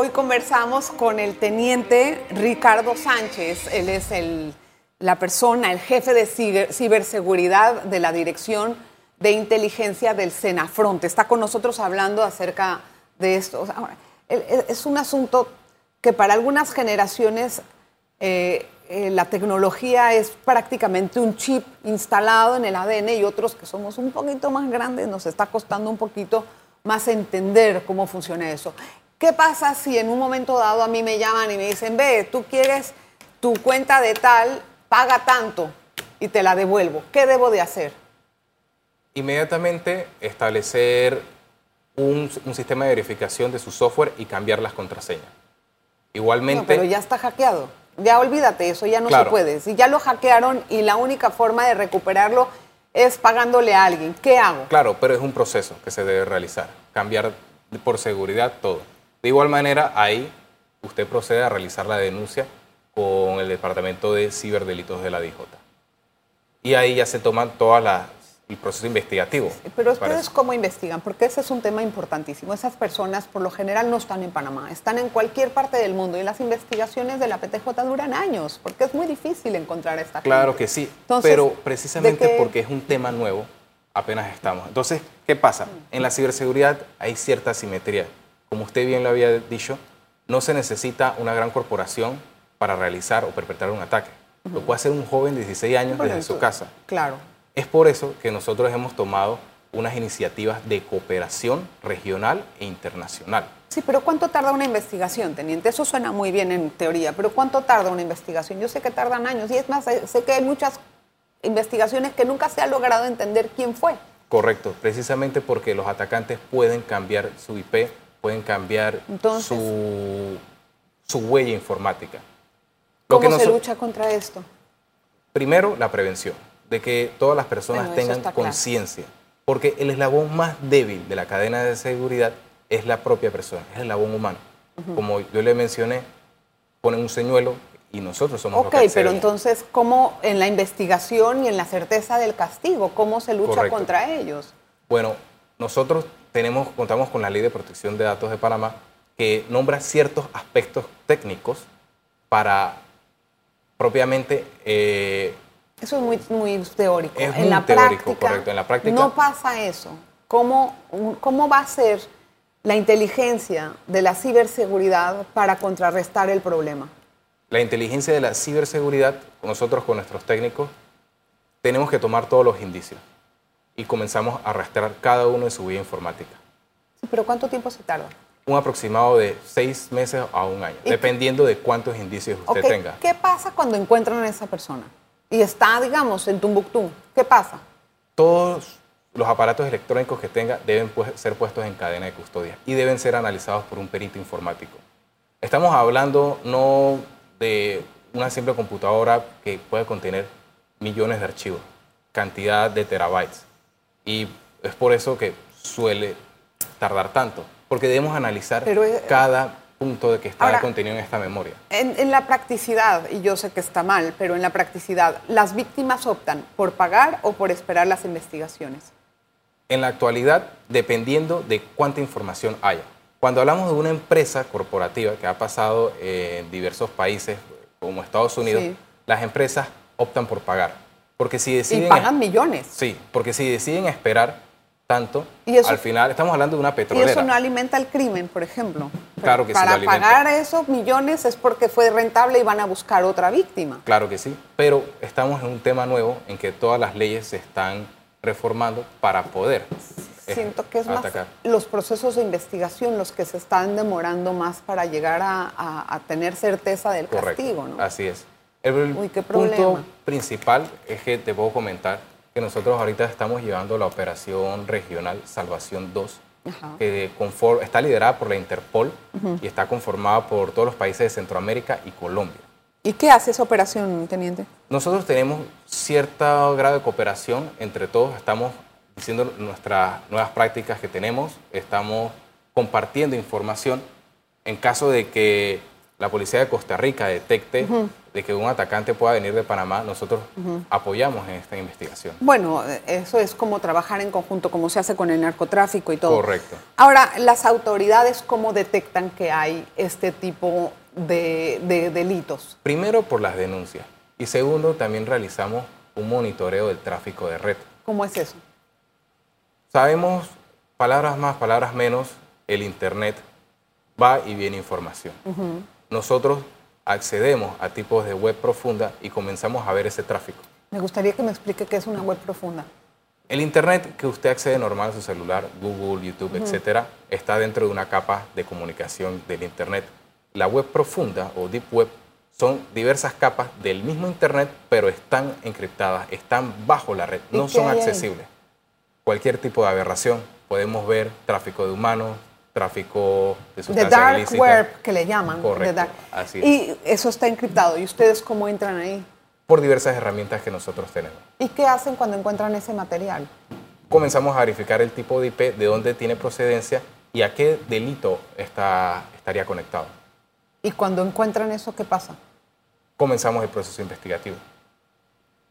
Hoy 0.00 0.10
conversamos 0.10 0.90
con 0.90 1.18
el 1.18 1.36
teniente 1.40 2.24
Ricardo 2.30 2.94
Sánchez. 2.94 3.66
Él 3.72 3.88
es 3.88 4.12
el, 4.12 4.54
la 5.00 5.18
persona, 5.18 5.72
el 5.72 5.80
jefe 5.80 6.14
de 6.14 6.24
ciberseguridad 6.70 7.82
de 7.82 7.98
la 7.98 8.12
Dirección 8.12 8.76
de 9.18 9.32
Inteligencia 9.32 10.14
del 10.14 10.30
Senafront. 10.30 11.02
Está 11.02 11.26
con 11.26 11.40
nosotros 11.40 11.80
hablando 11.80 12.22
acerca 12.22 12.82
de 13.18 13.34
esto. 13.34 13.66
es 14.28 14.86
un 14.86 14.98
asunto 14.98 15.48
que 16.00 16.12
para 16.12 16.34
algunas 16.34 16.72
generaciones 16.72 17.62
eh, 18.20 18.68
eh, 18.88 19.10
la 19.10 19.24
tecnología 19.24 20.14
es 20.14 20.30
prácticamente 20.44 21.18
un 21.18 21.34
chip 21.34 21.66
instalado 21.82 22.54
en 22.54 22.64
el 22.64 22.76
ADN 22.76 23.08
y 23.08 23.24
otros 23.24 23.56
que 23.56 23.66
somos 23.66 23.98
un 23.98 24.12
poquito 24.12 24.48
más 24.52 24.70
grandes 24.70 25.08
nos 25.08 25.26
está 25.26 25.46
costando 25.46 25.90
un 25.90 25.96
poquito 25.96 26.44
más 26.84 27.08
entender 27.08 27.82
cómo 27.84 28.06
funciona 28.06 28.48
eso. 28.52 28.72
¿Qué 29.18 29.32
pasa 29.32 29.74
si 29.74 29.98
en 29.98 30.10
un 30.10 30.18
momento 30.18 30.56
dado 30.56 30.80
a 30.80 30.86
mí 30.86 31.02
me 31.02 31.18
llaman 31.18 31.50
y 31.50 31.56
me 31.56 31.66
dicen, 31.66 31.96
ve, 31.96 32.22
tú 32.30 32.44
quieres 32.44 32.94
tu 33.40 33.52
cuenta 33.54 34.00
de 34.00 34.14
tal, 34.14 34.62
paga 34.88 35.24
tanto 35.24 35.72
y 36.20 36.28
te 36.28 36.44
la 36.44 36.54
devuelvo? 36.54 37.02
¿Qué 37.10 37.26
debo 37.26 37.50
de 37.50 37.60
hacer? 37.60 37.92
Inmediatamente 39.14 40.06
establecer 40.20 41.20
un, 41.96 42.30
sistema 42.54 42.84
de 42.84 42.90
verificación 42.90 43.50
de 43.50 43.58
su 43.58 43.72
software 43.72 44.12
y 44.18 44.24
cambiar 44.24 44.60
las 44.60 44.72
contraseñas. 44.72 45.26
Igualmente... 46.12 46.64
pero 46.68 46.84
ya 46.84 46.98
está 46.98 47.18
hackeado. 47.18 47.68
Ya 47.96 48.20
olvídate, 48.20 48.70
eso 48.70 48.86
ya 48.86 49.00
no 49.00 49.10
se 49.10 49.24
puede. 49.24 49.58
Si 49.58 49.74
ya 49.74 49.88
lo 49.88 49.98
hackearon 49.98 50.62
y 50.68 50.82
la 50.82 50.94
única 50.94 51.30
forma 51.30 51.66
de 51.66 51.74
recuperarlo 51.74 52.46
es 52.94 53.18
pagándole 53.18 53.74
a 53.74 53.84
alguien, 53.84 54.14
¿qué 54.22 54.38
hago? 54.38 54.66
Claro, 54.68 54.96
pero 55.00 55.14
es 55.14 55.20
un 55.20 55.32
proceso 55.32 55.74
que 55.84 55.90
se 55.90 56.04
debe 56.04 56.24
realizar. 56.24 56.68
Cambiar 56.92 57.32
por 57.82 57.98
seguridad 57.98 58.52
todo. 58.62 58.80
De 59.28 59.30
igual 59.30 59.50
manera, 59.50 59.92
ahí 59.94 60.32
usted 60.80 61.06
procede 61.06 61.42
a 61.42 61.50
realizar 61.50 61.84
la 61.84 61.98
denuncia 61.98 62.46
con 62.94 63.40
el 63.40 63.48
Departamento 63.48 64.14
de 64.14 64.30
Ciberdelitos 64.30 65.02
de 65.02 65.10
la 65.10 65.20
DJ. 65.20 65.44
Y 66.62 66.72
ahí 66.72 66.94
ya 66.94 67.04
se 67.04 67.18
toman 67.18 67.50
todas 67.58 67.84
las 67.84 68.06
el 68.48 68.56
proceso 68.56 68.86
investigativo. 68.86 69.52
Pero 69.76 69.92
ustedes 69.92 70.30
cómo 70.30 70.54
investigan, 70.54 71.02
porque 71.02 71.26
ese 71.26 71.42
es 71.42 71.50
un 71.50 71.60
tema 71.60 71.82
importantísimo. 71.82 72.54
Esas 72.54 72.74
personas 72.76 73.26
por 73.26 73.42
lo 73.42 73.50
general 73.50 73.90
no 73.90 73.98
están 73.98 74.22
en 74.22 74.30
Panamá, 74.30 74.70
están 74.72 74.96
en 74.96 75.10
cualquier 75.10 75.50
parte 75.50 75.76
del 75.76 75.92
mundo 75.92 76.16
y 76.16 76.22
las 76.22 76.40
investigaciones 76.40 77.20
de 77.20 77.28
la 77.28 77.36
PTJ 77.36 77.82
duran 77.84 78.14
años, 78.14 78.58
porque 78.62 78.84
es 78.84 78.94
muy 78.94 79.06
difícil 79.06 79.54
encontrar 79.56 79.98
esta 79.98 80.22
Claro 80.22 80.56
que 80.56 80.68
sí, 80.68 80.90
pero 81.20 81.52
precisamente 81.62 82.36
porque 82.38 82.60
es 82.60 82.70
un 82.70 82.80
tema 82.80 83.12
nuevo, 83.12 83.44
apenas 83.92 84.32
estamos. 84.32 84.66
Entonces, 84.68 85.02
¿qué 85.26 85.36
pasa? 85.36 85.66
En 85.90 86.00
la 86.00 86.10
ciberseguridad 86.10 86.78
hay 86.98 87.14
cierta 87.14 87.52
simetría. 87.52 88.06
Como 88.48 88.64
usted 88.64 88.86
bien 88.86 89.02
lo 89.02 89.10
había 89.10 89.38
dicho, 89.38 89.78
no 90.26 90.40
se 90.40 90.54
necesita 90.54 91.14
una 91.18 91.34
gran 91.34 91.50
corporación 91.50 92.18
para 92.58 92.76
realizar 92.76 93.24
o 93.24 93.28
perpetrar 93.28 93.70
un 93.70 93.80
ataque. 93.80 94.10
Lo 94.52 94.62
puede 94.62 94.76
hacer 94.76 94.92
un 94.92 95.04
joven 95.04 95.34
de 95.34 95.40
16 95.44 95.76
años 95.76 95.98
desde 95.98 96.22
su 96.22 96.38
casa. 96.38 96.68
Claro. 96.86 97.16
Es 97.54 97.66
por 97.66 97.88
eso 97.88 98.14
que 98.22 98.30
nosotros 98.30 98.72
hemos 98.72 98.96
tomado 98.96 99.38
unas 99.72 99.94
iniciativas 99.96 100.66
de 100.66 100.82
cooperación 100.82 101.68
regional 101.82 102.42
e 102.58 102.64
internacional. 102.64 103.46
Sí, 103.68 103.82
pero 103.84 104.00
¿cuánto 104.00 104.28
tarda 104.28 104.52
una 104.52 104.64
investigación, 104.64 105.34
teniente? 105.34 105.68
Eso 105.68 105.84
suena 105.84 106.10
muy 106.10 106.32
bien 106.32 106.52
en 106.52 106.70
teoría, 106.70 107.12
pero 107.12 107.30
¿cuánto 107.30 107.62
tarda 107.62 107.90
una 107.90 108.00
investigación? 108.00 108.60
Yo 108.60 108.68
sé 108.68 108.80
que 108.80 108.90
tardan 108.90 109.26
años 109.26 109.50
y 109.50 109.58
es 109.58 109.68
más, 109.68 109.84
sé 109.84 110.24
que 110.24 110.32
hay 110.32 110.42
muchas 110.42 110.80
investigaciones 111.42 112.12
que 112.14 112.24
nunca 112.24 112.48
se 112.48 112.62
ha 112.62 112.66
logrado 112.66 113.04
entender 113.04 113.50
quién 113.54 113.74
fue. 113.74 113.94
Correcto, 114.28 114.74
precisamente 114.80 115.40
porque 115.40 115.74
los 115.74 115.86
atacantes 115.86 116.38
pueden 116.50 116.80
cambiar 116.80 117.30
su 117.44 117.58
IP, 117.58 117.90
pueden 118.20 118.42
cambiar 118.42 119.00
su, 119.40 120.38
su, 121.06 121.18
huella 121.18 121.54
informática. 121.54 122.18
¿Cómo 123.06 123.38
se 123.38 123.46
lucha 123.46 123.74
contra 123.74 124.10
esto? 124.10 124.42
Primero, 125.32 125.76
la 125.78 125.90
prevención 125.90 126.34
de 126.68 126.80
que 126.80 127.12
todas 127.18 127.36
las 127.36 127.46
personas 127.46 127.94
tengan 127.94 128.20
conciencia. 128.32 129.04
Porque 129.44 129.74
el 129.78 129.90
eslabón 129.90 130.36
más 130.36 130.56
débil 130.60 131.08
de 131.08 131.16
la 131.16 131.26
cadena 131.26 131.64
de 131.64 131.74
seguridad 131.74 132.32
es 132.68 132.84
la 132.84 132.98
propia 132.98 133.30
persona, 133.30 133.62
es 133.72 133.76
el 133.76 133.82
eslabón 133.82 134.14
humano. 134.14 134.38
Como 134.94 135.20
yo 135.20 135.42
le 135.42 135.54
mencioné, 135.54 136.02
ponen 136.80 137.00
un 137.00 137.08
señuelo 137.08 137.54
y 137.90 138.00
nosotros 138.00 138.40
somos 138.40 138.66
Ok, 138.66 138.76
pero 138.92 139.10
entonces, 139.10 139.64
¿cómo 139.72 140.18
en 140.22 140.38
la 140.38 140.46
investigación 140.46 141.44
y 141.44 141.48
en 141.48 141.56
la 141.56 141.64
certeza 141.64 142.18
del 142.18 142.34
castigo, 142.34 142.90
cómo 142.94 143.20
se 143.20 143.34
lucha 143.34 143.68
contra 143.70 144.10
ellos? 144.10 144.52
Bueno, 144.88 145.16
nosotros 145.58 146.04
tenemos, 146.38 146.68
contamos 146.68 147.08
con 147.08 147.20
la 147.20 147.30
Ley 147.30 147.42
de 147.42 147.50
Protección 147.50 147.98
de 147.98 148.04
Datos 148.04 148.30
de 148.30 148.36
Panamá 148.36 148.76
que 149.16 149.44
nombra 149.48 149.80
ciertos 149.80 150.26
aspectos 150.32 150.84
técnicos 151.04 151.64
para 152.28 152.76
propiamente 153.76 154.44
eh, 154.64 155.34
eso 155.80 155.96
es 155.96 156.02
muy, 156.02 156.20
muy 156.28 156.62
teórico. 156.76 157.18
Es 157.18 157.34
en 157.34 157.50
la 157.50 157.66
teórico, 157.66 158.04
práctica, 158.04 158.20
correcto. 158.20 158.50
En 158.50 158.56
la 158.56 158.68
práctica 158.68 158.94
no 158.94 159.14
pasa 159.16 159.60
eso. 159.60 159.90
¿Cómo, 160.28 160.76
¿Cómo 161.20 161.48
va 161.48 161.58
a 161.58 161.66
ser 161.66 162.00
la 162.62 162.76
inteligencia 162.76 163.72
de 163.88 164.02
la 164.02 164.14
ciberseguridad 164.14 165.26
para 165.34 165.56
contrarrestar 165.56 166.30
el 166.30 166.40
problema? 166.40 166.88
La 167.50 167.58
inteligencia 167.60 168.14
de 168.14 168.20
la 168.20 168.34
ciberseguridad, 168.34 169.16
nosotros 169.42 169.82
con 169.82 169.96
nuestros 169.96 170.22
técnicos, 170.22 170.68
tenemos 171.62 171.90
que 171.90 171.98
tomar 171.98 172.28
todos 172.28 172.44
los 172.44 172.60
indicios 172.60 173.00
y 173.78 173.84
comenzamos 173.84 174.40
a 174.44 174.52
rastrear 174.52 174.92
cada 175.00 175.26
uno 175.26 175.46
de 175.46 175.50
su 175.50 175.64
vida 175.64 175.78
informática. 175.78 176.32
Sí, 177.00 177.06
pero 177.10 177.24
¿cuánto 177.24 177.48
tiempo 177.48 177.70
se 177.70 177.82
tarda? 177.82 178.08
Un 178.44 178.58
aproximado 178.58 179.16
de 179.16 179.38
seis 179.46 179.88
meses 179.90 180.24
a 180.32 180.44
un 180.44 180.62
año, 180.62 180.76
dependiendo 180.84 181.46
de 181.46 181.56
cuántos 181.56 181.96
indicios 181.96 182.38
usted 182.46 182.62
tenga. 182.62 182.96
¿Qué 183.00 183.14
pasa 183.14 183.52
cuando 183.52 183.76
encuentran 183.76 184.22
a 184.22 184.28
esa 184.28 184.46
persona? 184.46 184.82
y 185.30 185.40
está, 185.42 185.80
digamos, 185.80 186.26
en 186.28 186.40
Tumbuctú, 186.40 186.90
¿qué 187.14 187.22
pasa? 187.24 187.58
Todos 188.14 188.78
los 189.14 189.28
aparatos 189.28 189.66
electrónicos 189.66 190.18
que 190.20 190.28
tenga 190.28 190.58
deben 190.66 190.90
ser 191.16 191.34
puestos 191.34 191.64
en 191.64 191.74
cadena 191.74 192.06
de 192.06 192.12
custodia 192.12 192.56
y 192.64 192.74
deben 192.74 192.98
ser 192.98 193.14
analizados 193.14 193.64
por 193.64 193.78
un 193.78 193.88
perito 193.88 194.18
informático. 194.18 194.78
Estamos 195.40 195.74
hablando 195.74 196.40
no 196.44 196.98
de 197.38 197.84
una 198.14 198.30
simple 198.30 198.54
computadora 198.54 199.24
que 199.44 199.58
puede 199.70 199.84
contener 199.84 200.26
millones 200.80 201.18
de 201.18 201.24
archivos, 201.26 201.60
cantidad 202.12 202.70
de 202.70 202.84
terabytes. 202.84 203.44
Y 204.04 204.28
es 204.62 204.74
por 204.74 204.92
eso 204.92 205.18
que 205.18 205.34
suele 205.62 206.14
tardar 206.78 207.12
tanto, 207.12 207.44
porque 207.68 207.88
debemos 207.88 208.16
analizar 208.16 208.64
cada 209.08 209.54
punto 209.78 210.12
de 210.12 210.18
que 210.18 210.28
está 210.28 210.60
contenido 210.60 210.96
en 210.96 211.02
esta 211.02 211.18
memoria. 211.18 211.54
En, 211.70 212.10
la 212.10 212.26
practicidad, 212.26 213.08
y 213.10 213.20
yo 213.20 213.36
sé 213.36 213.50
que 213.50 213.60
está 213.60 213.82
mal, 213.82 214.14
pero 214.18 214.34
en 214.34 214.42
la 214.42 214.50
practicidad, 214.50 215.18
¿las 215.28 215.54
víctimas 215.54 216.06
optan 216.06 216.44
por 216.56 216.72
pagar 216.72 217.20
o 217.22 217.32
por 217.32 217.50
esperar 217.50 217.86
las 217.86 218.04
investigaciones? 218.04 218.92
En 219.68 219.80
la 219.80 219.88
actualidad, 219.88 220.48
dependiendo 220.68 221.44
de 221.46 221.60
cuánta 221.60 222.00
información 222.00 222.56
haya. 222.62 222.82
Cuando 223.20 223.40
hablamos 223.40 223.70
de 223.70 223.74
una 223.76 223.90
empresa 223.90 224.44
corporativa 224.44 225.14
que 225.14 225.26
ha 225.26 225.38
pasado 225.38 225.92
en 226.00 226.50
diversos 226.50 226.90
países 226.90 227.38
como 227.78 228.02
Estados 228.02 228.36
Unidos, 228.38 228.64
las 229.06 229.22
empresas 229.22 229.68
optan 229.96 230.26
por 230.26 230.40
pagar. 230.40 230.87
Porque 231.18 231.38
si 231.38 231.54
deciden... 231.54 231.86
Y 231.86 231.88
pagan 231.88 232.18
millones. 232.18 232.66
Sí, 232.70 232.96
porque 233.12 233.32
si 233.32 233.50
deciden 233.50 233.86
esperar, 233.86 234.36
tanto, 234.86 235.26
al 235.68 235.78
final 235.78 236.10
estamos 236.10 236.32
hablando 236.32 236.56
de 236.56 236.60
una 236.60 236.74
petrolera. 236.74 237.08
Y 237.08 237.10
eso 237.10 237.22
no 237.22 237.34
alimenta 237.34 237.76
el 237.76 237.88
crimen, 237.88 238.26
por 238.28 238.42
ejemplo. 238.42 238.90
Claro 239.20 239.46
que 239.46 239.52
Para 239.52 239.78
sí. 239.78 239.84
Para 239.84 240.00
pagar 240.00 240.26
esos 240.28 240.66
millones 240.68 241.26
es 241.26 241.36
porque 241.36 241.68
fue 241.68 241.90
rentable 241.90 242.38
y 242.38 242.42
van 242.42 242.60
a 242.60 242.64
buscar 242.64 243.04
otra 243.04 243.30
víctima. 243.30 243.80
Claro 243.84 244.08
que 244.08 244.16
sí, 244.16 244.34
pero 244.56 244.82
estamos 245.02 245.42
en 245.42 245.48
un 245.48 245.60
tema 245.60 245.84
nuevo 245.84 246.16
en 246.26 246.38
que 246.38 246.52
todas 246.52 246.80
las 246.80 246.94
leyes 246.94 247.26
se 247.26 247.36
están 247.36 247.86
reformando 248.22 248.84
para 249.00 249.24
poder 249.24 249.66
eh, 250.28 250.34
Siento 250.34 250.68
que 250.68 250.78
es 250.78 250.86
más 250.86 251.04
los 251.44 251.64
procesos 251.64 252.16
de 252.16 252.22
investigación 252.22 252.96
los 252.96 253.12
que 253.12 253.24
se 253.24 253.36
están 253.36 253.76
demorando 253.76 254.32
más 254.32 254.60
para 254.60 254.84
llegar 254.84 255.20
a, 255.22 256.00
tener 256.06 256.36
certeza 256.36 256.92
del 256.92 257.08
castigo, 257.08 257.66
¿no? 257.66 257.82
Así 257.82 258.06
es. 258.06 258.24
El 258.62 258.96
Uy, 258.96 259.08
qué 259.08 259.22
punto 259.22 259.84
principal 260.04 260.68
es 260.86 261.02
que 261.02 261.18
te 261.18 261.34
puedo 261.34 261.50
comentar 261.50 262.00
nosotros 262.40 262.78
ahorita 262.78 263.04
estamos 263.04 263.42
llevando 263.42 263.78
la 263.78 263.86
operación 263.86 264.66
regional 264.66 265.20
Salvación 265.24 265.92
2, 265.92 266.20
que 266.78 267.10
está 267.62 267.80
liderada 267.80 268.18
por 268.18 268.28
la 268.28 268.36
Interpol 268.36 268.92
y 269.42 269.46
está 269.46 269.66
conformada 269.66 270.26
por 270.26 270.52
todos 270.52 270.66
los 270.66 270.74
países 270.74 270.98
de 270.98 271.10
Centroamérica 271.10 271.80
y 271.84 271.90
Colombia. 271.90 272.40
¿Y 272.82 272.92
qué 272.92 273.10
hace 273.10 273.32
esa 273.32 273.42
operación, 273.42 274.06
teniente? 274.06 274.46
Nosotros 274.70 275.04
tenemos 275.04 275.40
cierto 275.66 276.56
grado 276.56 276.76
de 276.76 276.82
cooperación 276.82 277.50
entre 277.58 277.88
todos, 277.88 278.16
estamos 278.16 278.52
diciendo 278.96 279.32
nuestras 279.38 280.00
nuevas 280.10 280.30
prácticas 280.30 280.80
que 280.80 280.88
tenemos, 280.88 281.32
estamos 281.52 282.12
compartiendo 282.54 283.14
información 283.16 283.82
en 284.44 284.56
caso 284.56 284.90
de 284.90 285.08
que 285.08 285.60
la 285.98 286.08
policía 286.10 286.38
de 286.38 286.48
Costa 286.48 286.76
Rica 286.76 287.08
detecte 287.08 287.66
de 288.14 288.22
que 288.22 288.32
un 288.32 288.48
atacante 288.48 288.94
pueda 288.94 289.14
venir 289.14 289.34
de 289.34 289.42
Panamá, 289.42 289.82
nosotros 289.82 290.20
apoyamos 290.70 291.26
en 291.28 291.34
esta 291.34 291.56
investigación. 291.56 292.14
Bueno, 292.20 292.62
eso 292.86 293.18
es 293.18 293.34
como 293.34 293.58
trabajar 293.58 294.00
en 294.00 294.12
conjunto, 294.12 294.48
como 294.50 294.70
se 294.70 294.78
hace 294.78 294.94
con 294.94 295.10
el 295.10 295.20
narcotráfico 295.20 295.92
y 295.92 295.96
todo. 295.96 296.14
Correcto. 296.14 296.56
Ahora, 296.76 297.10
las 297.18 297.44
autoridades, 297.44 298.22
¿cómo 298.22 298.52
detectan 298.52 299.10
que 299.10 299.32
hay 299.32 299.66
este 299.76 300.12
tipo 300.12 300.72
de, 300.94 301.60
de 301.64 301.90
delitos? 301.90 302.56
Primero, 302.62 303.02
por 303.02 303.20
las 303.20 303.36
denuncias. 303.36 303.84
Y 304.18 304.26
segundo, 304.26 304.74
también 304.74 305.04
realizamos 305.04 305.64
un 305.96 306.08
monitoreo 306.08 306.68
del 306.68 306.78
tráfico 306.78 307.26
de 307.28 307.38
red. 307.38 307.56
¿Cómo 307.84 308.04
es 308.04 308.16
eso? 308.16 308.36
Sabemos, 309.72 310.28
palabras 310.76 311.18
más, 311.18 311.36
palabras 311.36 311.74
menos, 311.74 312.10
el 312.46 312.62
Internet 312.62 313.16
va 314.00 314.20
y 314.24 314.36
viene 314.36 314.56
información 314.56 315.12
nosotros 315.90 316.40
accedemos 316.84 317.54
a 317.60 317.68
tipos 317.68 318.04
de 318.06 318.14
web 318.14 318.34
profunda 318.36 318.92
y 319.02 319.10
comenzamos 319.10 319.66
a 319.66 319.72
ver 319.72 319.86
ese 319.86 320.02
tráfico. 320.02 320.38
Me 320.70 320.80
gustaría 320.80 321.12
que 321.12 321.22
me 321.22 321.30
explique 321.30 321.66
qué 321.66 321.76
es 321.76 321.86
una 321.86 322.02
web 322.02 322.18
profunda. 322.18 322.64
El 323.28 323.42
Internet 323.42 323.94
que 323.96 324.06
usted 324.06 324.30
accede 324.30 324.58
normal 324.58 324.90
a 324.90 324.92
su 324.94 325.02
celular, 325.02 325.46
Google, 325.60 326.06
YouTube, 326.06 326.36
etcétera, 326.36 326.88
está 327.10 327.38
dentro 327.38 327.66
de 327.66 327.72
una 327.72 327.88
capa 327.88 328.24
de 328.34 328.44
comunicación 328.44 329.22
del 329.28 329.42
Internet. 329.42 329.84
La 330.32 330.46
web 330.46 330.64
profunda 330.64 331.30
o 331.36 331.48
Deep 331.48 331.64
Web 331.70 331.88
son 332.32 332.60
diversas 332.74 333.12
capas 333.12 333.48
del 333.62 333.82
mismo 333.82 334.06
Internet, 334.06 334.48
pero 334.70 334.88
están 334.88 335.34
encriptadas, 335.42 336.06
están 336.10 336.54
bajo 336.66 336.94
la 336.94 337.04
red, 337.04 337.20
no 337.30 337.48
son 337.48 337.68
accesibles. 337.68 338.26
Cualquier 339.04 339.36
tipo 339.36 339.62
de 339.62 339.68
aberración, 339.68 340.22
podemos 340.48 340.86
ver 340.86 341.10
tráfico 341.26 341.66
de 341.66 341.72
humanos, 341.72 342.16
tráfico 342.52 343.36
de 343.54 343.62
sustancias 343.62 343.90
The 343.90 344.36
dark 344.36 344.40
web 344.40 344.82
que 344.82 344.92
le 344.92 345.06
llaman. 345.06 345.42
Correcto, 345.42 345.82
así 346.12 346.38
Y 346.38 346.76
eso 346.84 347.08
está 347.08 347.26
encriptado. 347.26 347.78
¿Y 347.78 347.84
ustedes 347.84 348.22
cómo 348.22 348.48
entran 348.48 348.76
ahí? 348.76 349.04
Por 349.46 349.60
diversas 349.60 349.96
herramientas 349.96 350.42
que 350.42 350.50
nosotros 350.50 350.90
tenemos. 350.90 351.18
¿Y 351.38 351.48
qué 351.48 351.66
hacen 351.66 351.96
cuando 351.96 352.16
encuentran 352.16 352.54
ese 352.54 352.72
material? 352.74 353.26
Comenzamos 353.88 354.36
a 354.36 354.40
verificar 354.40 354.82
el 354.82 354.90
tipo 354.90 355.20
de 355.20 355.28
IP, 355.28 355.56
de 355.56 355.64
dónde 355.64 355.94
tiene 355.94 356.16
procedencia 356.16 356.82
y 357.12 357.22
a 357.22 357.34
qué 357.34 357.58
delito 357.68 358.20
está, 358.36 359.04
estaría 359.16 359.46
conectado. 359.46 359.86
¿Y 360.62 360.72
cuando 360.72 361.02
encuentran 361.02 361.50
eso, 361.52 361.74
qué 361.74 361.84
pasa? 361.84 362.14
Comenzamos 362.96 363.42
el 363.42 363.48
proceso 363.48 363.80
investigativo. 363.80 364.36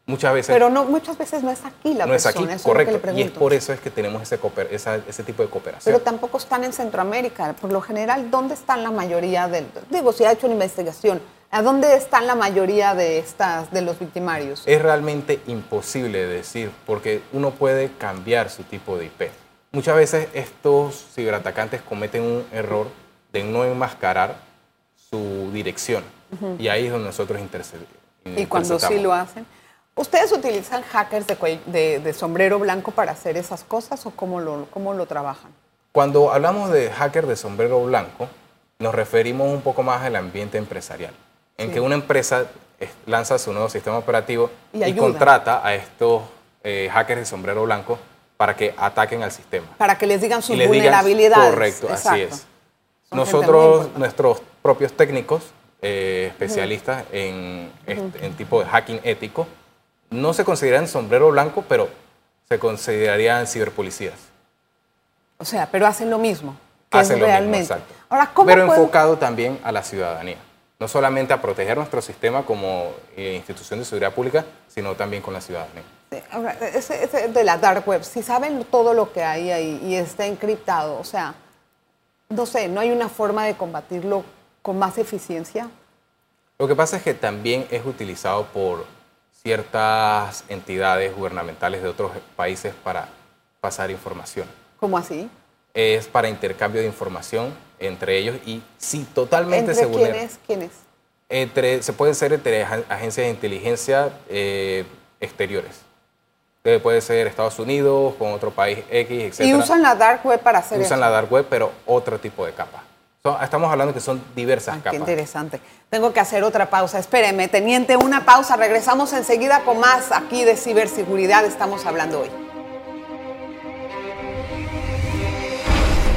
Muchas 0.08 0.32
veces. 0.32 0.54
Pero 0.54 0.70
no, 0.70 0.86
muchas 0.86 1.18
veces 1.18 1.42
no 1.42 1.50
es 1.50 1.66
aquí 1.66 1.92
la 1.92 2.06
no 2.06 2.14
es 2.14 2.24
aquí, 2.24 2.46
correcto. 2.62 3.12
y 3.14 3.20
es 3.20 3.30
por 3.30 3.52
eso 3.52 3.74
es 3.74 3.80
que 3.80 3.90
tenemos 3.90 4.22
ese, 4.22 4.40
ese 5.06 5.22
tipo 5.22 5.42
de 5.42 5.50
cooperación. 5.50 5.92
Pero 5.92 6.02
tampoco 6.02 6.38
están 6.38 6.64
en 6.64 6.72
Centroamérica. 6.72 7.52
Por 7.52 7.70
lo 7.70 7.82
general, 7.82 8.30
¿dónde 8.30 8.54
están 8.54 8.82
la 8.82 8.90
mayoría 8.90 9.48
del. 9.48 9.66
Digo, 9.90 10.14
si 10.14 10.24
ha 10.24 10.32
hecho 10.32 10.46
una 10.46 10.54
investigación, 10.54 11.20
¿a 11.50 11.60
dónde 11.60 11.94
están 11.94 12.26
la 12.26 12.34
mayoría 12.34 12.94
de, 12.94 13.18
estas, 13.18 13.70
de 13.70 13.82
los 13.82 13.98
victimarios? 13.98 14.62
Es 14.64 14.80
realmente 14.80 15.40
imposible 15.46 16.26
decir, 16.26 16.70
porque 16.86 17.20
uno 17.34 17.50
puede 17.50 17.92
cambiar 17.98 18.48
su 18.48 18.62
tipo 18.62 18.96
de 18.96 19.04
IP. 19.04 19.30
Muchas 19.72 19.94
veces 19.94 20.28
estos 20.32 21.04
ciberatacantes 21.14 21.82
cometen 21.82 22.22
un 22.22 22.46
error 22.50 22.86
de 23.30 23.44
no 23.44 23.62
enmascarar 23.66 24.36
su 25.10 25.50
dirección. 25.52 26.02
Y 26.58 26.68
ahí 26.68 26.86
es 26.86 26.92
donde 26.92 27.08
nosotros 27.08 27.38
intercedemos. 27.40 27.90
¿Y 28.24 28.46
cuando 28.46 28.78
sí 28.78 28.98
lo 29.00 29.12
hacen? 29.12 29.44
¿Ustedes 29.98 30.30
utilizan 30.30 30.82
hackers 30.82 31.26
de, 31.26 32.14
sombrero 32.16 32.60
blanco 32.60 32.92
para 32.92 33.10
hacer 33.10 33.36
esas 33.36 33.64
cosas 33.64 34.06
o 34.06 34.12
cómo 34.12 34.38
lo, 34.40 34.66
cómo 34.70 34.94
lo 34.94 35.06
trabajan? 35.06 35.50
Cuando 35.90 36.32
hablamos 36.32 36.70
de 36.70 36.88
hacker 36.90 37.26
de 37.26 37.34
sombrero 37.34 37.82
blanco, 37.82 38.28
nos 38.78 38.94
referimos 38.94 39.52
un 39.52 39.60
poco 39.60 39.82
más 39.82 40.02
al 40.02 40.14
ambiente 40.14 40.56
empresarial, 40.56 41.12
en 41.56 41.72
que 41.72 41.80
una 41.80 41.96
empresa 41.96 42.46
lanza 43.06 43.38
su 43.38 43.52
nuevo 43.52 43.68
sistema 43.68 43.98
operativo 43.98 44.50
y, 44.72 44.94
contrata 44.94 45.66
a 45.66 45.74
estos 45.74 46.22
eh, 46.62 46.88
hackers 46.92 47.20
de 47.22 47.26
sombrero 47.26 47.64
blanco 47.64 47.98
para 48.36 48.54
que 48.54 48.76
ataquen 48.78 49.24
al 49.24 49.32
sistema. 49.32 49.66
Para 49.78 49.98
que 49.98 50.06
les 50.06 50.20
digan 50.20 50.42
sus 50.42 50.56
vulnerabilidades. 50.56 51.50
correcto, 51.50 51.88
así 51.90 52.20
es. 52.20 52.46
Nosotros, 53.10 53.88
nuestros 53.96 54.42
propios 54.62 54.92
técnicos, 54.92 55.42
eh, 55.82 56.26
especialistas 56.30 57.04
en, 57.10 57.72
este, 57.84 58.24
en 58.24 58.34
tipo 58.34 58.60
de 58.60 58.66
hacking 58.66 59.00
ético, 59.02 59.48
no 60.10 60.32
se 60.32 60.44
consideran 60.44 60.88
sombrero 60.88 61.30
blanco, 61.30 61.64
pero 61.68 61.88
se 62.48 62.58
considerarían 62.58 63.46
ciberpolicías. 63.46 64.14
O 65.38 65.44
sea, 65.44 65.68
pero 65.70 65.86
hacen 65.86 66.10
lo 66.10 66.18
mismo. 66.18 66.56
hacen 66.90 67.20
lo 67.20 67.26
mismo, 67.26 67.54
exacto. 67.54 67.94
pero 68.44 68.62
enfocado 68.62 69.18
también 69.18 69.58
a 69.62 69.70
la 69.70 69.82
ciudadanía. 69.82 70.38
No 70.80 70.88
solamente 70.88 71.32
a 71.32 71.42
proteger 71.42 71.76
nuestro 71.76 72.00
sistema 72.00 72.44
como 72.44 72.92
eh, 73.16 73.34
institución 73.34 73.80
de 73.80 73.84
seguridad 73.84 74.14
pública, 74.14 74.44
sino 74.68 74.94
también 74.94 75.22
con 75.22 75.34
la 75.34 75.40
ciudadanía. 75.40 75.82
ahora, 76.30 76.52
ese, 76.52 77.28
de 77.28 77.44
la 77.44 77.58
dark 77.58 77.86
web, 77.86 78.02
si 78.04 78.22
saben 78.22 78.64
todo 78.64 78.94
lo 78.94 79.12
que 79.12 79.22
hay 79.22 79.50
ahí 79.50 79.80
y 79.82 79.96
está 79.96 80.26
encriptado, 80.26 80.98
o 80.98 81.04
sea, 81.04 81.34
no 82.28 82.46
sé, 82.46 82.68
¿no 82.68 82.80
hay 82.80 82.90
una 82.90 83.08
forma 83.08 83.44
de 83.44 83.56
combatirlo 83.56 84.24
con 84.62 84.78
más 84.78 84.98
eficiencia? 84.98 85.68
Lo 86.58 86.68
que 86.68 86.74
pasa 86.74 86.96
es 86.96 87.02
que 87.02 87.14
también 87.14 87.66
es 87.70 87.84
utilizado 87.84 88.46
por 88.46 88.84
ciertas 89.48 90.44
entidades 90.50 91.16
gubernamentales 91.16 91.82
de 91.82 91.88
otros 91.88 92.12
países 92.36 92.74
para 92.84 93.08
pasar 93.62 93.90
información. 93.90 94.46
¿Cómo 94.78 94.98
así? 94.98 95.30
Es 95.72 96.06
para 96.06 96.28
intercambio 96.28 96.82
de 96.82 96.86
información 96.86 97.54
entre 97.78 98.18
ellos 98.18 98.36
y 98.44 98.62
sí, 98.76 99.06
totalmente 99.14 99.70
¿Entre 99.70 99.88
¿Quiénes? 99.88 100.38
¿Quiénes? 100.46 100.70
Entre, 101.30 101.82
se 101.82 101.94
pueden 101.94 102.14
ser 102.14 102.34
entre 102.34 102.62
agencias 102.62 103.24
de 103.24 103.30
inteligencia 103.30 104.12
eh, 104.28 104.84
exteriores. 105.18 105.80
Puede 106.82 107.00
ser 107.00 107.26
Estados 107.26 107.58
Unidos, 107.58 108.16
con 108.18 108.32
otro 108.34 108.50
país 108.50 108.80
X, 108.90 109.40
etc. 109.40 109.46
Y 109.46 109.54
usan 109.54 109.80
la 109.80 109.94
dark 109.94 110.26
web 110.26 110.40
para 110.40 110.58
hacer 110.58 110.78
eso. 110.78 110.88
Usan 110.88 111.00
la 111.00 111.08
dark 111.08 111.32
web, 111.32 111.46
pero 111.48 111.72
otro 111.86 112.18
tipo 112.18 112.44
de 112.44 112.52
capa 112.52 112.84
estamos 113.42 113.70
hablando 113.70 113.92
que 113.92 114.00
son 114.00 114.22
diversas 114.34 114.76
capas. 114.76 114.92
Qué 114.92 114.96
interesante. 114.96 115.60
Tengo 115.90 116.12
que 116.12 116.20
hacer 116.20 116.42
otra 116.44 116.70
pausa. 116.70 116.98
Espéreme, 116.98 117.48
teniente, 117.48 117.96
una 117.96 118.24
pausa. 118.24 118.56
Regresamos 118.56 119.12
enseguida 119.12 119.60
con 119.64 119.80
más 119.80 120.12
aquí 120.12 120.44
de 120.44 120.56
ciberseguridad. 120.56 121.44
Estamos 121.44 121.84
hablando 121.86 122.20
hoy. 122.20 122.30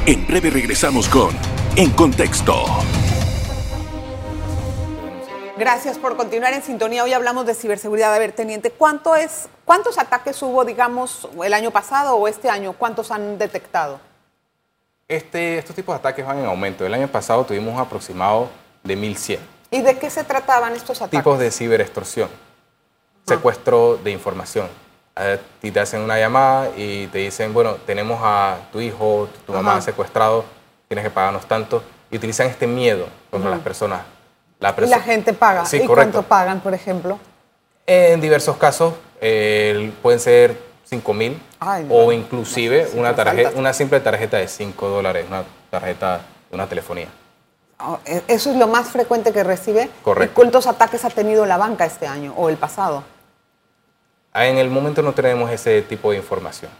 En 0.06 0.26
breve 0.26 0.50
regresamos 0.50 1.08
con 1.08 1.30
En 1.76 1.90
Contexto. 1.90 2.64
Gracias 5.58 5.98
por 5.98 6.16
continuar 6.16 6.54
en 6.54 6.62
sintonía. 6.62 7.04
Hoy 7.04 7.12
hablamos 7.12 7.46
de 7.46 7.54
ciberseguridad. 7.54 8.14
A 8.14 8.18
ver, 8.18 8.32
teniente, 8.32 8.70
¿cuánto 8.70 9.14
es, 9.14 9.48
¿cuántos 9.64 9.98
ataques 9.98 10.42
hubo, 10.42 10.64
digamos, 10.64 11.28
el 11.44 11.54
año 11.54 11.70
pasado 11.70 12.16
o 12.16 12.26
este 12.26 12.48
año? 12.50 12.72
¿Cuántos 12.72 13.10
han 13.10 13.38
detectado? 13.38 14.00
Este, 15.12 15.58
estos 15.58 15.76
tipos 15.76 15.94
de 15.94 15.98
ataques 15.98 16.24
van 16.24 16.38
en 16.38 16.46
aumento. 16.46 16.86
El 16.86 16.94
año 16.94 17.06
pasado 17.06 17.44
tuvimos 17.44 17.74
un 17.74 17.80
aproximado 17.80 18.48
de 18.82 18.96
1.100. 18.96 19.40
¿Y 19.70 19.82
de 19.82 19.98
qué 19.98 20.08
se 20.08 20.24
trataban 20.24 20.74
estos 20.74 21.02
ataques? 21.02 21.20
Tipos 21.20 21.38
de 21.38 21.50
ciberextorsión, 21.50 22.30
secuestro 23.26 23.98
de 24.02 24.10
información. 24.10 24.68
ti 25.60 25.70
te 25.70 25.80
hacen 25.80 26.00
una 26.00 26.18
llamada 26.18 26.70
y 26.78 27.08
te 27.08 27.18
dicen, 27.18 27.52
bueno, 27.52 27.74
tenemos 27.84 28.20
a 28.22 28.56
tu 28.72 28.80
hijo, 28.80 29.28
tu 29.44 29.52
mamá 29.52 29.82
secuestrado, 29.82 30.46
tienes 30.88 31.04
que 31.04 31.10
pagarnos 31.10 31.44
tanto. 31.44 31.84
Y 32.10 32.16
utilizan 32.16 32.46
este 32.46 32.66
miedo 32.66 33.06
contra 33.30 33.50
las 33.50 33.60
personas. 33.60 34.00
La 34.60 34.74
y 34.78 34.86
la 34.86 35.00
gente 35.00 35.34
paga. 35.34 35.66
Sí, 35.66 35.82
¿Y 35.82 35.86
cuánto 35.86 36.22
pagan, 36.22 36.60
por 36.60 36.72
ejemplo? 36.72 37.18
En 37.84 38.18
diversos 38.22 38.56
casos 38.56 38.94
pueden 39.20 40.20
ser 40.20 40.71
5 40.92 41.14
mil 41.14 41.40
o 41.88 42.12
inclusive 42.12 42.90
una, 42.94 43.16
tarjeta, 43.16 43.52
una 43.54 43.72
simple 43.72 44.00
tarjeta 44.00 44.36
de 44.36 44.46
5 44.46 44.88
dólares, 44.88 45.24
una 45.26 45.42
tarjeta 45.70 46.20
de 46.50 46.54
una 46.54 46.66
telefonía. 46.66 47.08
Oh, 47.80 47.98
e, 48.04 48.22
¿Eso 48.28 48.50
es 48.50 48.56
lo 48.56 48.68
más 48.68 48.90
frecuente 48.90 49.32
que 49.32 49.42
recibe? 49.42 49.88
Correcto. 50.02 50.34
¿Cuántos 50.34 50.66
ataques 50.66 51.02
ha 51.06 51.10
tenido 51.10 51.46
la 51.46 51.56
banca 51.56 51.86
este 51.86 52.06
año 52.06 52.34
o 52.36 52.50
el 52.50 52.58
pasado? 52.58 53.04
Ah, 54.34 54.46
en 54.46 54.58
el 54.58 54.68
momento 54.68 55.00
no 55.00 55.14
tenemos 55.14 55.50
ese 55.50 55.80
tipo 55.80 56.10
de 56.10 56.18
información. 56.18 56.70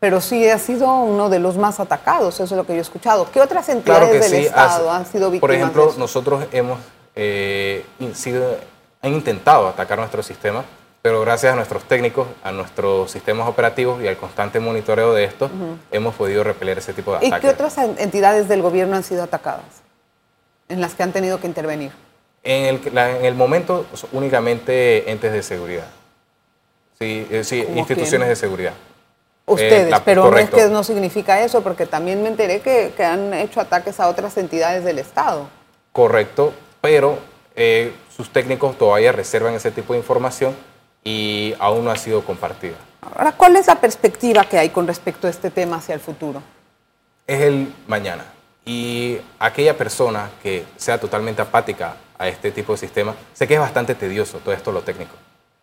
Pero 0.00 0.20
sí 0.20 0.48
ha 0.48 0.58
sido 0.58 0.92
uno 0.92 1.28
de 1.28 1.38
los 1.38 1.56
más 1.56 1.78
atacados, 1.78 2.34
eso 2.34 2.44
es 2.44 2.50
lo 2.52 2.66
que 2.66 2.72
yo 2.72 2.78
he 2.78 2.82
escuchado. 2.82 3.30
¿Qué 3.30 3.40
otras 3.40 3.68
entidades 3.68 4.30
del 4.30 4.46
Estado 4.46 4.90
han 4.90 5.06
sido 5.06 5.30
víctimas? 5.30 5.40
Por 5.40 5.52
ejemplo, 5.52 5.94
nosotros 5.96 6.44
hemos 6.50 6.80
eh, 7.14 7.84
sido, 8.14 8.56
han 9.00 9.12
intentado 9.12 9.68
atacar 9.68 9.98
nuestro 9.98 10.22
sistema 10.24 10.64
pero 11.02 11.20
gracias 11.22 11.52
a 11.52 11.56
nuestros 11.56 11.84
técnicos, 11.84 12.28
a 12.42 12.52
nuestros 12.52 13.10
sistemas 13.10 13.48
operativos 13.48 14.02
y 14.02 14.08
al 14.08 14.16
constante 14.16 14.60
monitoreo 14.60 15.14
de 15.14 15.24
esto, 15.24 15.50
hemos 15.90 16.14
podido 16.14 16.44
repeler 16.44 16.78
ese 16.78 16.92
tipo 16.92 17.12
de 17.12 17.18
ataques. 17.18 17.38
¿Y 17.38 17.40
qué 17.40 17.48
otras 17.48 17.78
entidades 17.78 18.48
del 18.48 18.60
gobierno 18.60 18.96
han 18.96 19.04
sido 19.04 19.22
atacadas? 19.22 19.64
En 20.68 20.80
las 20.80 20.94
que 20.94 21.02
han 21.02 21.12
tenido 21.12 21.40
que 21.40 21.46
intervenir. 21.46 21.92
En 22.42 22.66
el, 22.66 22.98
en 22.98 23.24
el 23.24 23.34
momento, 23.34 23.86
únicamente 24.12 25.10
entes 25.10 25.32
de 25.32 25.42
seguridad. 25.42 25.86
Sí, 26.98 27.26
eh, 27.30 27.44
sí 27.44 27.66
instituciones 27.74 28.28
de 28.28 28.36
seguridad. 28.36 28.74
Ustedes, 29.46 29.92
eh, 29.92 30.02
pero 30.04 30.30
no 30.30 30.38
es 30.38 30.50
que 30.50 30.66
no 30.66 30.84
significa 30.84 31.42
eso, 31.42 31.62
porque 31.62 31.86
también 31.86 32.22
me 32.22 32.28
enteré 32.28 32.60
que, 32.60 32.92
que, 32.96 33.04
han 33.04 33.32
hecho 33.34 33.60
ataques 33.60 33.98
a 33.98 34.08
otras 34.08 34.36
entidades 34.36 34.84
del 34.84 34.98
Estado. 34.98 35.48
Correcto, 35.92 36.52
pero 36.80 37.18
eh, 37.56 37.92
sus 38.14 38.30
técnicos 38.30 38.76
todavía 38.78 39.12
reservan 39.12 39.54
ese 39.54 39.70
tipo 39.70 39.94
de 39.94 39.98
información 39.98 40.54
y 41.04 41.54
aún 41.58 41.84
no 41.84 41.90
ha 41.90 41.96
sido 41.96 42.22
compartida. 42.24 42.76
Ahora, 43.00 43.32
¿cuál 43.32 43.56
es 43.56 43.66
la 43.66 43.80
perspectiva 43.80 44.44
que 44.44 44.58
hay 44.58 44.68
con 44.70 44.86
respecto 44.86 45.26
a 45.26 45.30
este 45.30 45.50
tema 45.50 45.76
hacia 45.76 45.94
el 45.94 46.00
futuro? 46.00 46.42
Es 47.26 47.40
el 47.40 47.72
mañana. 47.86 48.24
Y 48.64 49.18
aquella 49.38 49.76
persona 49.76 50.30
que 50.42 50.64
sea 50.76 50.98
totalmente 50.98 51.40
apática 51.42 51.96
a 52.18 52.28
este 52.28 52.50
tipo 52.50 52.72
de 52.72 52.78
sistema, 52.78 53.14
sé 53.32 53.48
que 53.48 53.54
es 53.54 53.60
bastante 53.60 53.94
tedioso 53.94 54.38
todo 54.38 54.54
esto 54.54 54.70
lo 54.70 54.82
técnico, 54.82 55.14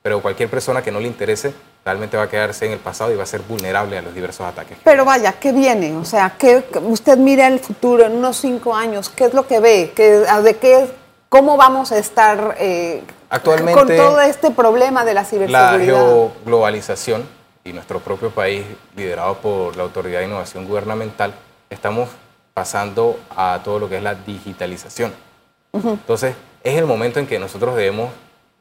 pero 0.01 0.21
cualquier 0.21 0.49
persona 0.49 0.81
que 0.81 0.91
no 0.91 0.99
le 0.99 1.07
interese 1.07 1.53
realmente 1.85 2.17
va 2.17 2.23
a 2.23 2.29
quedarse 2.29 2.65
en 2.65 2.71
el 2.71 2.79
pasado 2.79 3.13
y 3.13 3.15
va 3.15 3.23
a 3.23 3.27
ser 3.27 3.41
vulnerable 3.41 3.97
a 3.97 4.01
los 4.01 4.13
diversos 4.13 4.45
ataques. 4.45 4.77
Pero 4.83 5.05
vaya, 5.05 5.33
¿qué 5.33 5.51
viene? 5.51 5.95
O 5.95 6.03
sea, 6.03 6.35
¿qué, 6.37 6.63
usted 6.81 7.17
mira 7.17 7.47
el 7.47 7.59
futuro 7.59 8.05
en 8.05 8.13
unos 8.13 8.37
cinco 8.37 8.75
años, 8.75 9.09
¿qué 9.09 9.25
es 9.25 9.33
lo 9.33 9.47
que 9.47 9.59
ve? 9.59 9.93
¿Qué, 9.95 10.25
¿De 10.43 10.57
qué, 10.57 10.89
cómo 11.29 11.57
vamos 11.57 11.91
a 11.91 11.97
estar 11.97 12.55
eh, 12.59 13.03
Actualmente, 13.29 13.73
con 13.73 13.87
todo 13.87 14.21
este 14.21 14.51
problema 14.51 15.03
de 15.05 15.13
la 15.13 15.25
ciberseguridad. 15.25 15.77
La 15.77 15.83
geoglobalización 15.83 17.27
y 17.63 17.73
nuestro 17.73 17.99
propio 17.99 18.29
país, 18.29 18.65
liderado 18.95 19.35
por 19.35 19.75
la 19.75 19.83
Autoridad 19.83 20.19
de 20.19 20.25
Innovación 20.25 20.65
Gubernamental, 20.65 21.33
estamos 21.69 22.09
pasando 22.53 23.19
a 23.35 23.59
todo 23.63 23.79
lo 23.79 23.89
que 23.89 23.97
es 23.97 24.03
la 24.03 24.15
digitalización. 24.15 25.13
Entonces, 25.73 26.35
es 26.63 26.77
el 26.77 26.85
momento 26.85 27.19
en 27.19 27.27
que 27.27 27.37
nosotros 27.37 27.75
debemos 27.75 28.09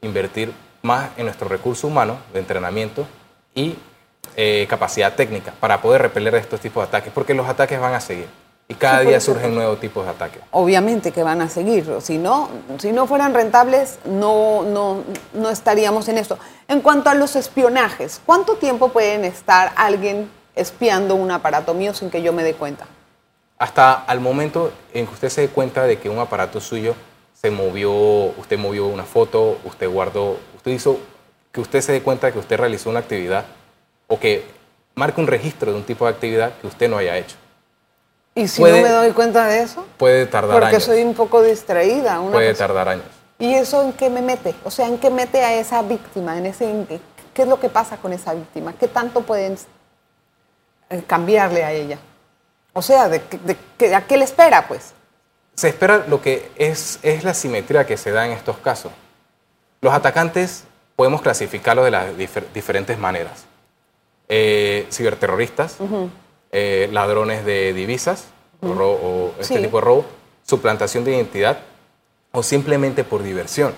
invertir 0.02 0.52
más 0.83 1.11
en 1.16 1.24
nuestro 1.24 1.48
recurso 1.48 1.87
humano 1.87 2.18
de 2.33 2.40
entrenamiento 2.40 3.07
y 3.55 3.76
eh, 4.37 4.66
capacidad 4.68 5.14
técnica 5.14 5.55
para 5.59 5.81
poder 5.81 6.02
repeler 6.02 6.35
estos 6.35 6.61
tipos 6.61 6.83
de 6.83 6.88
ataques, 6.88 7.12
porque 7.12 7.33
los 7.33 7.48
ataques 7.48 7.81
van 7.81 7.94
a 7.94 8.00
seguir. 8.00 8.29
Y 8.68 8.74
cada 8.74 9.00
día 9.00 9.20
surgen 9.20 9.55
nuevos 9.55 9.79
tipos 9.79 10.05
de 10.05 10.11
ataques. 10.11 10.42
Obviamente 10.50 11.12
que 11.12 11.22
van 11.22 11.40
a 11.40 11.48
seguir. 11.48 11.87
Si 12.00 12.18
no, 12.18 12.48
si 12.79 12.90
no 12.90 13.07
fueran 13.07 13.33
rentables, 13.33 14.00
no, 14.05 14.62
no, 14.64 15.05
no 15.35 15.50
estaríamos 15.50 16.09
en 16.09 16.18
esto. 16.18 16.37
En 16.66 16.81
cuanto 16.81 17.09
a 17.09 17.14
los 17.14 17.37
espionajes, 17.37 18.20
¿cuánto 18.26 18.57
tiempo 18.57 18.88
pueden 18.88 19.24
estar 19.24 19.72
alguien 19.76 20.29
espiando 20.57 21.14
un 21.14 21.31
aparato 21.31 21.74
mío 21.74 21.94
sin 21.94 22.11
que 22.11 22.22
yo 22.22 22.33
me 22.33 22.42
dé 22.42 22.55
cuenta? 22.55 22.87
Hasta 23.59 23.92
al 23.92 24.20
momento 24.20 24.72
en 24.92 25.07
que 25.07 25.14
usted 25.14 25.29
se 25.29 25.42
dé 25.42 25.48
cuenta 25.48 25.85
de 25.85 25.98
que 25.98 26.11
un 26.11 26.18
aparato 26.18 26.61
suyo 26.61 26.96
se 27.35 27.52
movió, 27.52 27.92
usted 27.92 28.59
movió 28.59 28.87
una 28.87 29.05
foto, 29.05 29.59
usted 29.64 29.88
guardó, 29.88 30.38
usted 30.57 30.72
hizo, 30.72 30.98
que 31.52 31.61
usted 31.61 31.81
se 31.83 31.92
dé 31.92 32.02
cuenta 32.02 32.26
de 32.26 32.33
que 32.33 32.40
usted 32.40 32.59
realizó 32.59 32.90
una 32.90 32.98
actividad 32.98 33.44
o 34.09 34.18
que 34.18 34.44
marque 34.96 35.20
un 35.20 35.29
registro 35.29 35.70
de 35.70 35.79
un 35.79 35.85
tipo 35.85 36.05
de 36.07 36.11
actividad 36.11 36.52
que 36.61 36.66
usted 36.66 36.90
no 36.90 36.98
haya 36.98 37.16
hecho. 37.16 37.37
¿Y 38.37 38.49
si 38.49 38.62
no 38.62 38.68
me 38.68 38.88
doy 38.90 39.12
cuenta 39.12 39.46
de 39.46 39.62
eso? 39.62 39.87
Puede 39.96 40.27
tardar 40.27 40.59
años. 40.59 40.70
Porque 40.70 40.85
soy 40.85 41.03
un 41.03 41.14
poco 41.14 41.42
distraída. 41.42 42.20
puede 42.20 42.53
tardar 42.53 42.87
años. 42.90 43.07
¿Y 43.38 43.55
eso 43.55 43.83
en 43.83 43.94
qué 43.94 44.11
me 44.11 44.20
mete? 44.20 44.55
O 44.62 44.70
sea, 44.70 44.87
¿en 44.87 44.99
qué 44.99 45.09
mete 45.09 45.42
a 45.42 45.55
esa 45.55 45.81
víctima? 45.81 46.37
En 46.37 46.44
ese, 46.44 46.87
¿Qué 47.33 47.42
es 47.42 47.49
lo 47.49 47.59
que 47.59 47.70
pasa 47.70 47.96
con 47.96 48.12
esa 48.12 48.35
víctima? 48.35 48.75
¿Qué 48.79 48.88
tanto 48.88 49.22
pueden 49.22 49.57
eh, 50.90 51.03
cambiarle 51.07 51.64
a 51.64 51.72
ella? 51.72 51.99
O 52.75 52.83
sea, 52.83 53.09
¿de, 53.09 53.22
¿a 53.94 54.07
qué 54.07 54.16
le 54.18 54.25
espera, 54.25 54.68
pues? 54.68 54.92
Se 55.55 55.70
espera 55.70 56.05
lo 56.07 56.20
que 56.20 56.51
es, 56.57 56.99
es 57.03 57.25
la 57.25 57.33
simetría 57.33 57.87
que 57.87 57.96
se 57.96 58.11
da 58.11 58.27
en 58.27 58.33
estos 58.33 58.59
casos. 58.59 58.92
Los 59.81 59.94
atacantes 59.94 60.64
podemos 60.94 61.22
clasificarlos 61.22 61.87
de 61.87 61.90
las 61.90 62.07
diferentes 62.53 62.99
maneras. 62.99 63.46
Eh, 64.29 64.87
ciberterroristas, 64.90 65.79
eh, 66.59 66.88
ladrones 66.90 67.45
de 67.45 67.75
divisas, 67.75 68.29
o, 68.62 69.31
este 69.38 69.61
tipo 69.61 69.77
de 69.77 69.85
robo, 69.85 70.07
suplantación 70.42 71.05
de 71.05 71.14
identidad 71.14 71.59
o 72.33 72.42
simplemente 72.42 73.05
por 73.05 73.23
diversión. 73.23 73.75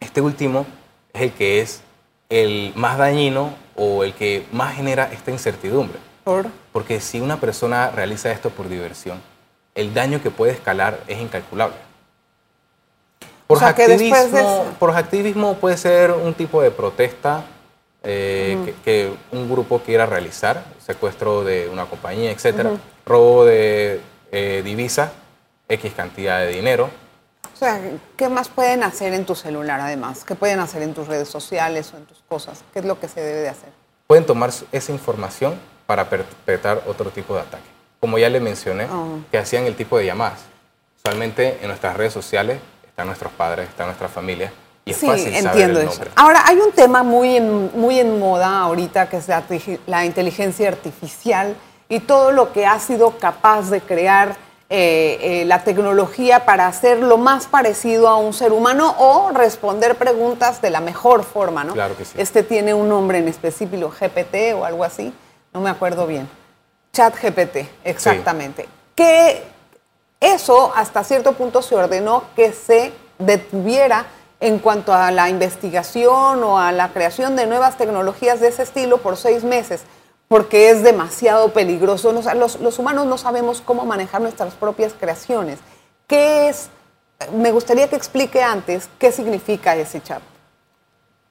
Este 0.00 0.20
último 0.20 0.66
es 1.14 1.22
el 1.22 1.32
que 1.32 1.62
es 1.62 1.80
el 2.28 2.74
más 2.76 2.98
dañino 2.98 3.54
o 3.74 4.04
el 4.04 4.12
que 4.12 4.44
más 4.52 4.76
genera 4.76 5.10
esta 5.14 5.30
incertidumbre. 5.30 5.98
¿Por? 6.24 6.48
Porque 6.72 7.00
si 7.00 7.22
una 7.22 7.40
persona 7.40 7.90
realiza 7.90 8.30
esto 8.30 8.50
por 8.50 8.68
diversión, 8.68 9.18
el 9.74 9.94
daño 9.94 10.22
que 10.22 10.30
puede 10.30 10.52
escalar 10.52 11.00
es 11.08 11.18
incalculable. 11.22 11.76
Por, 13.46 13.64
activismo, 13.64 14.66
por 14.78 14.90
activismo 14.90 15.54
puede 15.54 15.78
ser 15.78 16.10
un 16.10 16.34
tipo 16.34 16.60
de 16.60 16.70
protesta 16.70 17.44
eh, 18.04 18.74
que, 18.84 19.12
un 19.32 19.50
grupo 19.50 19.80
quiera 19.80 20.06
realizar, 20.06 20.64
secuestro 20.84 21.44
de 21.44 21.68
una 21.68 21.86
compañía, 21.86 22.30
etcétera, 22.30 22.72
robo 23.06 23.44
de 23.44 24.00
eh, 24.32 24.62
divisa, 24.64 25.12
X 25.68 25.92
cantidad 25.94 26.40
de 26.40 26.48
dinero. 26.48 26.90
O 27.52 27.56
sea, 27.56 27.80
¿qué 28.16 28.28
más 28.28 28.48
pueden 28.48 28.82
hacer 28.82 29.14
en 29.14 29.24
tu 29.24 29.34
celular 29.34 29.80
además? 29.80 30.24
¿Qué 30.24 30.34
pueden 30.34 30.60
hacer 30.60 30.82
en 30.82 30.92
tus 30.92 31.06
redes 31.06 31.28
sociales 31.28 31.92
o 31.94 31.96
en 31.96 32.04
tus 32.04 32.22
cosas? 32.28 32.64
¿Qué 32.72 32.80
es 32.80 32.84
lo 32.84 32.98
que 32.98 33.08
se 33.08 33.20
debe 33.20 33.40
de 33.40 33.48
hacer? 33.48 33.70
Pueden 34.06 34.26
tomar 34.26 34.50
esa 34.72 34.92
información 34.92 35.54
para 35.86 36.08
perpetrar 36.10 36.82
otro 36.86 37.10
tipo 37.10 37.34
de 37.34 37.40
ataque. 37.40 37.64
Como 38.00 38.18
ya 38.18 38.28
le 38.28 38.40
mencioné, 38.40 38.86
ah. 38.90 39.04
que 39.30 39.38
hacían 39.38 39.64
el 39.64 39.76
tipo 39.76 39.96
de 39.96 40.06
llamadas. 40.06 40.40
Usualmente 40.98 41.58
en 41.60 41.68
nuestras 41.68 41.96
redes 41.96 42.12
sociales 42.12 42.58
están 42.86 43.06
nuestros 43.06 43.32
padres, 43.32 43.68
está 43.68 43.86
nuestra 43.86 44.08
familia. 44.08 44.52
Y 44.84 44.90
es 44.90 44.98
sí, 44.98 45.06
fácil 45.06 45.34
entiendo 45.34 45.80
eso. 45.80 46.02
Ahora, 46.14 46.42
hay 46.46 46.58
un 46.58 46.72
tema 46.72 47.02
muy 47.02 47.36
en, 47.36 47.70
muy 47.74 47.98
en 47.98 48.18
moda 48.18 48.60
ahorita 48.60 49.08
que 49.08 49.16
es 49.16 49.28
la, 49.86 50.04
inteligencia 50.04 50.68
artificial 50.68 51.56
y 51.88 52.00
todo 52.00 52.32
lo 52.32 52.52
que 52.52 52.66
ha 52.66 52.78
sido 52.78 53.18
capaz 53.18 53.70
de 53.70 53.80
crear 53.80 54.36
eh, 54.68 55.18
eh, 55.20 55.44
la 55.46 55.64
tecnología 55.64 56.44
para 56.44 56.66
hacer 56.66 56.98
lo 56.98 57.16
más 57.16 57.46
parecido 57.46 58.08
a 58.08 58.16
un 58.16 58.32
ser 58.32 58.52
humano 58.52 58.94
o 58.98 59.30
responder 59.30 59.96
preguntas 59.96 60.60
de 60.60 60.70
la 60.70 60.80
mejor 60.80 61.24
forma, 61.24 61.64
¿no? 61.64 61.72
Claro 61.74 61.96
que 61.96 62.04
sí. 62.04 62.12
Este 62.18 62.42
tiene 62.42 62.74
un 62.74 62.88
nombre 62.88 63.18
en 63.18 63.28
específico, 63.28 63.88
GPT 63.88 64.54
o 64.54 64.64
algo 64.64 64.84
así, 64.84 65.14
no 65.52 65.60
me 65.60 65.70
acuerdo 65.70 66.06
bien. 66.06 66.28
Chat 66.92 67.14
GPT, 67.20 67.68
exactamente. 67.84 68.68
Que 68.94 69.42
eso 70.20 70.72
hasta 70.74 71.04
cierto 71.04 71.32
punto 71.32 71.60
se 71.60 71.74
ordenó 71.74 72.24
que 72.36 72.52
se 72.52 72.92
detuviera 73.18 74.06
en 74.44 74.58
cuanto 74.58 74.92
a 74.92 75.10
la 75.10 75.30
investigación 75.30 76.44
o 76.44 76.58
a 76.58 76.70
la 76.70 76.92
creación 76.92 77.34
de 77.34 77.46
nuevas 77.46 77.78
tecnologías 77.78 78.40
de 78.40 78.48
ese 78.48 78.62
estilo 78.62 78.98
por 78.98 79.16
seis 79.16 79.42
meses, 79.42 79.80
porque 80.28 80.68
es 80.68 80.82
demasiado 80.82 81.54
peligroso. 81.54 82.12
Los, 82.12 82.60
los 82.60 82.78
humanos 82.78 83.06
no 83.06 83.16
sabemos 83.16 83.62
cómo 83.62 83.86
manejar 83.86 84.20
nuestras 84.20 84.52
propias 84.52 84.92
creaciones. 84.92 85.60
¿Qué 86.06 86.50
es? 86.50 86.68
Me 87.34 87.52
gustaría 87.52 87.88
que 87.88 87.96
explique 87.96 88.42
antes 88.42 88.90
qué 88.98 89.12
significa 89.12 89.76
ese 89.76 90.02
chat. 90.02 90.20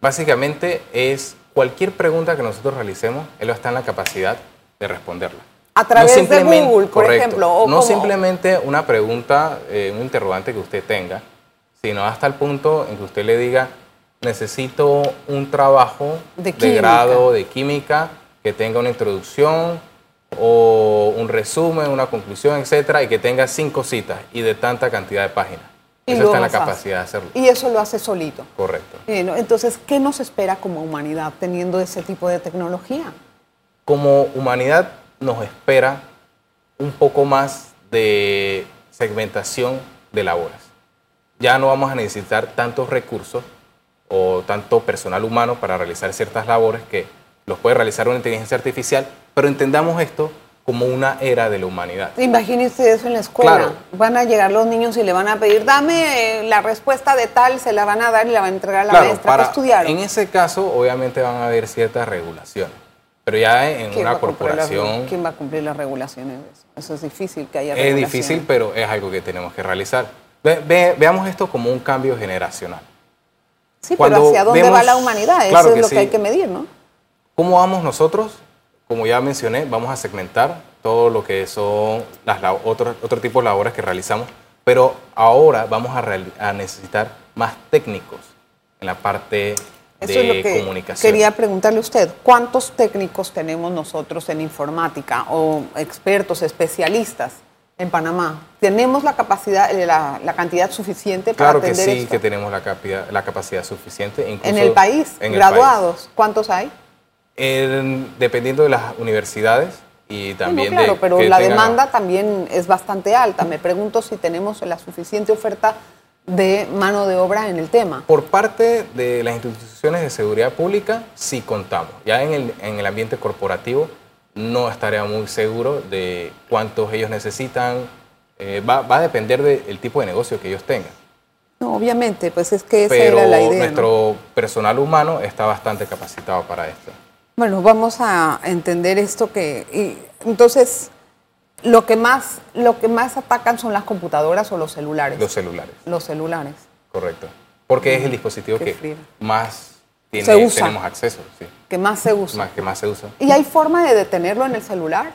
Básicamente 0.02 0.82
es 0.92 1.36
cualquier 1.54 1.92
pregunta 1.92 2.36
que 2.36 2.42
nosotros 2.42 2.74
realicemos, 2.74 3.28
él 3.38 3.52
está 3.52 3.70
en 3.70 3.76
la 3.76 3.84
capacidad 3.84 4.38
de 4.80 4.88
responderla. 4.88 5.40
A 5.76 5.86
través 5.86 6.28
de 6.28 6.44
Google, 6.44 6.88
por 6.88 7.14
ejemplo. 7.14 7.66
no 7.68 7.84
simplemente 7.84 8.58
una 8.58 8.88
pregunta, 8.88 9.60
eh, 9.70 9.94
un 9.96 10.02
interrogante 10.02 10.52
que 10.52 10.60
usted 10.60 10.84
tenga, 10.84 11.22
sino 11.86 12.06
hasta 12.06 12.28
el 12.28 12.36
punto 12.36 12.88
en 12.90 12.96
que 12.96 13.04
usted 13.04 13.26
le 13.26 13.38
diga, 13.38 13.68
necesito 14.22 15.02
un 15.28 15.52
trabajo 15.52 16.18
de, 16.38 16.54
grado 16.54 17.34
de 17.34 17.46
química 17.46 18.10
que 18.42 18.54
tenga 18.54 18.80
una 18.80 18.88
introducción 18.88 19.82
o 20.40 21.14
un 21.18 21.28
resumen, 21.28 21.90
una 21.90 22.06
conclusión, 22.06 22.58
etcétera, 22.58 23.04
y 23.04 23.10
que 23.10 23.20
tenga 23.20 23.50
cinco 23.50 23.84
citas 23.84 24.18
y 24.32 24.40
de 24.40 24.56
tanta 24.56 24.90
cantidad 24.90 25.24
de 25.24 25.30
páginas. 25.30 25.66
eso 26.06 26.24
está 26.24 26.38
en 26.38 26.42
la 26.44 26.50
capacidad 26.50 27.00
de 27.00 27.04
hacerlo. 27.04 27.30
Y 27.34 27.50
eso 27.50 27.68
lo 27.68 27.82
hace 27.82 28.00
solito. 28.00 28.46
Correcto. 28.56 29.00
Entonces, 29.06 29.78
¿qué 29.86 30.00
nos 30.00 30.22
espera 30.22 30.56
como 30.56 30.82
humanidad 30.82 31.34
teniendo 31.38 31.82
ese 31.82 32.02
tipo 32.02 32.30
de 32.30 32.40
tecnología? 32.40 33.12
Como 33.84 34.22
humanidad 34.36 34.88
nos 35.20 35.44
espera 35.44 36.02
un 36.78 36.94
poco 36.94 37.26
más 37.26 37.74
de 37.92 38.66
segmentación 38.90 39.82
de 40.14 40.24
labores. 40.24 40.63
Ya 41.44 41.60
no 41.60 41.68
vamos 41.68 41.92
a 41.92 41.96
necesitar 41.96 42.48
tantos 42.56 42.90
recursos 42.90 43.44
o 44.08 44.44
tanto 44.48 44.80
personal 44.80 45.26
humano 45.26 45.56
para 45.56 45.78
realizar 45.78 46.14
ciertas 46.14 46.48
labores 46.48 46.82
que 46.90 47.06
los 47.46 47.60
puede 47.60 47.76
realizar 47.76 48.08
una 48.08 48.16
inteligencia 48.16 48.56
artificial, 48.56 49.06
pero 49.34 49.50
entendamos 49.50 50.02
esto 50.02 50.32
como 50.64 50.86
una 50.86 51.18
era 51.20 51.50
de 51.50 51.60
la 51.60 51.66
humanidad. 51.66 52.12
Imagínese 52.18 52.94
eso 52.94 53.08
en 53.08 53.14
la 53.14 53.20
escuela. 53.20 53.74
Van 53.92 54.16
a 54.16 54.24
llegar 54.24 54.54
los 54.54 54.66
niños 54.68 54.96
y 54.96 55.04
le 55.04 55.12
van 55.12 55.28
a 55.28 55.38
pedir, 55.38 55.66
dame 55.66 56.40
eh, 56.40 56.44
la 56.44 56.62
respuesta 56.62 57.14
de 57.18 57.28
tal, 57.28 57.60
se 57.60 57.74
la 57.74 57.84
van 57.84 58.02
a 58.02 58.10
dar 58.10 58.26
y 58.26 58.32
la 58.32 58.40
va 58.40 58.46
a 58.46 58.50
entregar 58.50 58.84
a 58.84 58.86
la 58.86 58.94
maestra 58.94 59.24
para, 59.24 59.44
estudiar. 59.44 59.86
En 59.88 60.00
ese 60.00 60.30
caso, 60.30 60.66
obviamente 60.74 61.22
van 61.22 61.36
a 61.36 61.48
haber 61.48 61.68
ciertas 61.68 62.08
regulaciones. 62.08 62.72
Pero 63.26 63.38
ya 63.38 63.70
en 63.70 63.98
una 64.00 64.18
corporación... 64.18 65.08
¿Quién 65.08 65.26
va 65.26 65.30
a 65.30 65.34
cumplir 65.34 65.64
las 65.64 65.76
regulaciones 65.76 66.38
eso? 66.78 66.94
Es 66.94 67.02
difícil 67.02 67.50
que 67.52 67.58
haya 67.58 67.76
Es 67.76 67.98
difícil, 67.98 68.46
pero 68.48 68.74
es 68.74 68.88
algo 68.88 69.12
que 69.12 69.20
tenemos 69.20 69.54
que 69.54 69.62
realizar. 69.62 70.23
Veamos 70.44 71.28
esto 71.28 71.48
como 71.48 71.72
un 71.72 71.80
cambio 71.80 72.18
generacional. 72.18 72.82
Sí, 73.82 73.96
pero 73.98 74.30
¿hacia 74.30 74.44
dónde 74.44 74.70
va 74.70 74.84
la 74.84 74.96
humanidad? 74.96 75.48
eso 75.48 75.76
es 75.76 75.82
lo 75.82 75.90
que 75.90 76.00
hay 76.00 76.08
que 76.08 76.20
medir, 76.20 76.48
¿no? 76.48 76.66
¿Cómo 77.36 77.58
vamos 77.58 77.84
nosotros? 77.84 78.34
Como 78.88 79.06
ya 79.08 79.20
mencioné, 79.22 79.66
vamos 79.66 79.90
a 79.90 79.96
segmentar 79.96 80.62
todo 80.82 81.10
lo 81.10 81.24
que 81.24 81.48
son 81.48 82.04
las 82.26 82.40
otro, 82.64 82.96
otro 83.02 83.20
tipo 83.20 83.40
de 83.40 83.46
labores 83.46 83.74
que 83.74 83.82
realizamos, 83.82 84.28
pero 84.64 84.96
ahora 85.16 85.66
vamos 85.66 85.92
a, 85.92 86.50
a 86.50 86.54
necesitar 86.54 87.12
más 87.36 87.54
técnicos 87.70 88.20
en 88.80 88.88
la 88.88 88.96
parte 88.96 89.56
eso 90.10 90.20
es 90.20 90.28
lo 90.28 90.34
que 90.84 90.96
Quería 91.02 91.32
preguntarle 91.32 91.78
a 91.78 91.82
usted, 91.82 92.10
¿cuántos 92.24 92.72
técnicos 92.72 93.32
tenemos 93.32 93.72
nosotros 93.72 94.28
en 94.30 94.42
informática 94.42 95.26
o 95.30 95.64
expertos, 95.78 96.42
especialistas 96.42 97.34
en 97.84 97.90
Panamá? 97.90 98.42
¿Tenemos 98.60 99.04
la 99.04 99.16
capacidad, 99.16 99.72
eh, 99.72 99.86
la, 99.86 100.34
cantidad 100.36 100.72
suficiente 100.72 101.34
para 101.34 101.52
atender 101.52 101.76
Claro 101.76 101.92
que 101.92 102.02
sí, 102.02 102.08
que 102.08 102.20
tenemos 102.20 102.52
la, 102.52 102.62
capacidad, 102.62 103.10
la 103.12 103.24
capacidad 103.24 103.64
suficiente. 103.64 104.40
¿En 104.44 104.58
el 104.58 104.72
país? 104.72 105.18
¿Graduados? 105.20 106.10
¿Cuántos 106.16 106.50
hay? 106.50 106.72
dependiendo 108.20 108.62
de 108.62 108.70
las 108.70 108.94
universidades 109.00 109.74
y 110.08 110.36
también 110.36 110.72
claro, 110.72 111.00
pero 111.02 111.20
la 111.20 111.40
demanda 111.40 111.90
también 111.90 112.48
es 112.52 112.68
bastante 112.68 113.16
alta. 113.16 113.44
Me 113.44 113.58
pregunto 113.58 114.04
si 114.04 114.18
tenemos 114.18 114.62
la 114.62 114.78
suficiente 114.78 115.32
oferta 115.32 115.76
de 116.26 116.68
mano 116.74 117.08
de 117.08 117.16
obra 117.16 117.50
en 117.50 117.58
el 117.58 117.70
tema? 117.70 118.04
Por 118.08 118.26
parte 118.26 118.86
de 118.94 119.24
las 119.24 119.36
instituciones 119.36 120.02
de 120.02 120.10
seguridad 120.10 120.54
pública, 120.54 121.04
sí 121.16 121.42
contamos. 121.42 121.92
Ya 122.06 122.24
en 122.24 122.34
el, 122.34 122.54
en 122.62 122.80
el 122.80 122.86
ambiente 122.86 123.18
corporativo 123.18 123.90
no 124.36 124.70
estaría 124.70 125.04
muy 125.04 125.28
seguro 125.28 125.82
de 125.82 126.32
cuántos 126.50 126.92
ellos 126.94 127.10
necesitan. 127.10 127.88
Eh, 128.40 128.62
va, 128.68 128.82
va, 128.82 128.98
a 128.98 129.02
depender 129.02 129.42
del 129.42 129.80
tipo 129.80 130.00
de 130.00 130.08
negocio 130.08 130.40
que 130.42 130.50
ellos 130.50 130.64
tengan. 130.64 130.92
No, 131.60 131.76
obviamente, 131.76 132.32
pues 132.32 132.52
es 132.52 132.64
que 132.64 132.86
esa 132.86 132.96
era 132.96 133.26
la 133.26 133.42
idea. 133.42 133.60
Nuestro 133.60 134.16
personal 134.34 134.80
humano 134.80 135.22
está 135.22 135.46
bastante 135.46 135.86
capacitado 135.86 136.44
para 136.44 136.68
esto. 136.68 136.92
Bueno, 137.36 137.62
vamos 137.62 137.98
a 138.00 138.40
entender 138.44 138.98
esto 138.98 139.32
que... 139.32 139.66
Y, 139.72 140.28
entonces, 140.28 140.90
lo 141.64 141.86
que 141.86 141.96
más 141.96 142.40
lo 142.54 142.80
que 142.80 142.88
más 142.88 143.18
atacan 143.18 143.58
son 143.58 143.74
las 143.74 143.84
computadoras 143.84 144.52
o 144.52 144.58
los 144.58 144.72
celulares. 144.74 145.20
Los 145.20 145.32
celulares. 145.32 145.74
Los 145.86 146.04
celulares. 146.04 146.56
Correcto. 146.92 147.28
Porque 147.68 147.96
es 147.96 148.04
el 148.04 148.12
dispositivo 148.12 148.60
que 148.60 148.96
más 149.20 149.73
tiene, 150.22 150.50
tenemos 150.50 150.84
acceso. 150.84 151.20
Sí. 151.40 151.46
Que 151.68 151.78
más 151.78 152.00
se 152.00 152.14
usa. 152.14 152.38
Más, 152.38 152.52
que 152.52 152.62
más 152.62 152.78
se 152.78 152.88
usa. 152.88 153.10
¿Y 153.20 153.32
hay 153.32 153.44
forma 153.44 153.84
de 153.84 153.96
detenerlo 153.96 154.46
en 154.46 154.56
el 154.56 154.62
celular? 154.62 155.12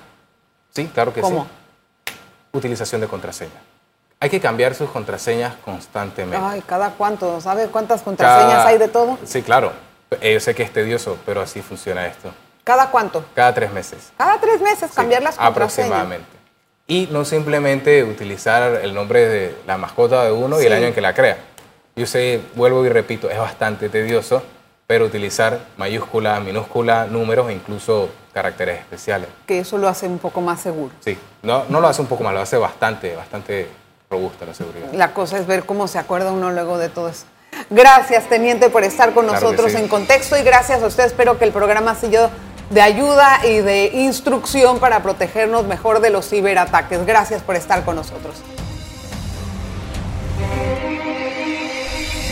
Sí, 0.75 0.91
claro 0.93 1.13
que 1.13 1.21
¿Cómo? 1.21 1.45
sí. 2.07 2.15
Utilización 2.53 3.01
de 3.01 3.07
contraseña. 3.07 3.61
Hay 4.21 4.31
que 4.31 4.41
cambiar 4.41 4.75
sus 4.75 4.91
contraseñas 4.91 5.55
constantemente. 5.65 6.45
Ay, 6.45 6.63
¿cada 6.67 6.91
cuánto? 6.91 7.41
¿Sabe 7.41 7.69
cuántas 7.69 8.03
contraseñas 8.03 8.67
hay 8.67 8.79
de 8.79 8.89
todo? 8.89 9.19
Sí, 9.25 9.43
claro. 9.43 9.73
Eh, 10.21 10.35
yo 10.35 10.41
sé 10.41 10.55
que 10.55 10.65
es 10.65 10.73
tedioso, 10.73 11.19
pero 11.25 11.41
así 11.41 11.63
funciona 11.63 12.07
esto. 12.07 12.33
¿Cada 12.65 12.91
cuánto? 12.91 13.25
Cada 13.35 13.55
tres 13.55 13.73
meses. 13.73 14.11
Cada 14.17 14.41
tres 14.41 14.61
meses 14.61 14.91
cambiar 14.93 15.23
las 15.23 15.37
contraseñas. 15.37 15.91
Aproximadamente. 15.91 16.39
Y 16.89 17.09
no 17.13 17.25
simplemente 17.25 18.03
utilizar 18.03 18.81
el 18.83 18.95
nombre 18.95 19.29
de 19.29 19.55
la 19.67 19.77
mascota 19.77 20.25
de 20.25 20.33
uno 20.33 20.61
y 20.61 20.67
el 20.67 20.73
año 20.73 20.87
en 20.87 20.95
que 20.95 21.01
la 21.01 21.15
crea. 21.15 21.39
Yo 21.95 22.07
sé, 22.07 22.41
vuelvo 22.55 22.85
y 22.85 22.89
repito, 22.89 23.29
es 23.31 23.39
bastante 23.39 23.89
tedioso, 23.89 24.43
pero 24.89 25.05
utilizar 25.05 25.61
mayúscula, 25.77 26.41
minúscula, 26.41 27.05
números 27.05 27.51
e 27.51 27.53
incluso 27.53 28.09
caracteres 28.33 28.81
especiales. 28.81 29.29
Que 29.47 29.59
eso 29.59 29.77
lo 29.77 29.87
hace 29.87 30.07
un 30.07 30.19
poco 30.19 30.41
más 30.41 30.63
seguro. 30.63 30.95
Sí, 31.01 31.19
no, 31.43 31.65
no 31.69 31.83
lo 31.83 31.89
hace 31.89 32.01
un 32.01 32.09
poco 32.09 32.25
más, 32.25 32.33
lo 32.33 32.41
hace 32.41 32.57
bastante, 32.57 33.15
bastante 33.15 33.69
robusta 34.09 34.47
la 34.47 34.55
seguridad. 34.55 34.91
La 34.95 35.13
cosa 35.13 35.37
es 35.37 35.47
ver 35.47 35.67
cómo 35.67 35.89
se 35.89 35.99
acuerda 35.99 36.33
uno 36.33 36.51
luego 36.53 36.79
de 36.79 36.89
todo 36.89 37.11
eso. 37.11 37.27
Gracias, 37.69 38.31
teniente, 38.31 38.71
por 38.71 38.83
estar 38.83 39.13
con 39.13 39.27
nosotros 39.27 39.75
en 39.75 39.89
contexto 39.89 40.39
y 40.39 40.43
gracias 40.43 40.83
a 40.83 40.87
usted. 40.87 41.05
Espero 41.05 41.39
que 41.39 41.45
el 41.45 41.53
programa 41.53 41.95
siga 41.95 42.31
de 42.71 42.81
ayuda 42.81 43.41
y 43.45 43.59
de 43.59 43.91
instrucción 43.93 44.79
para 44.79 45.03
protegernos 45.03 45.67
mejor 45.67 46.01
de 46.01 46.09
los 46.09 46.27
ciberataques. 46.27 47.05
Gracias 47.05 47.43
por 47.43 47.57
estar 47.57 47.85
con 47.85 47.97
nosotros. 47.97 48.37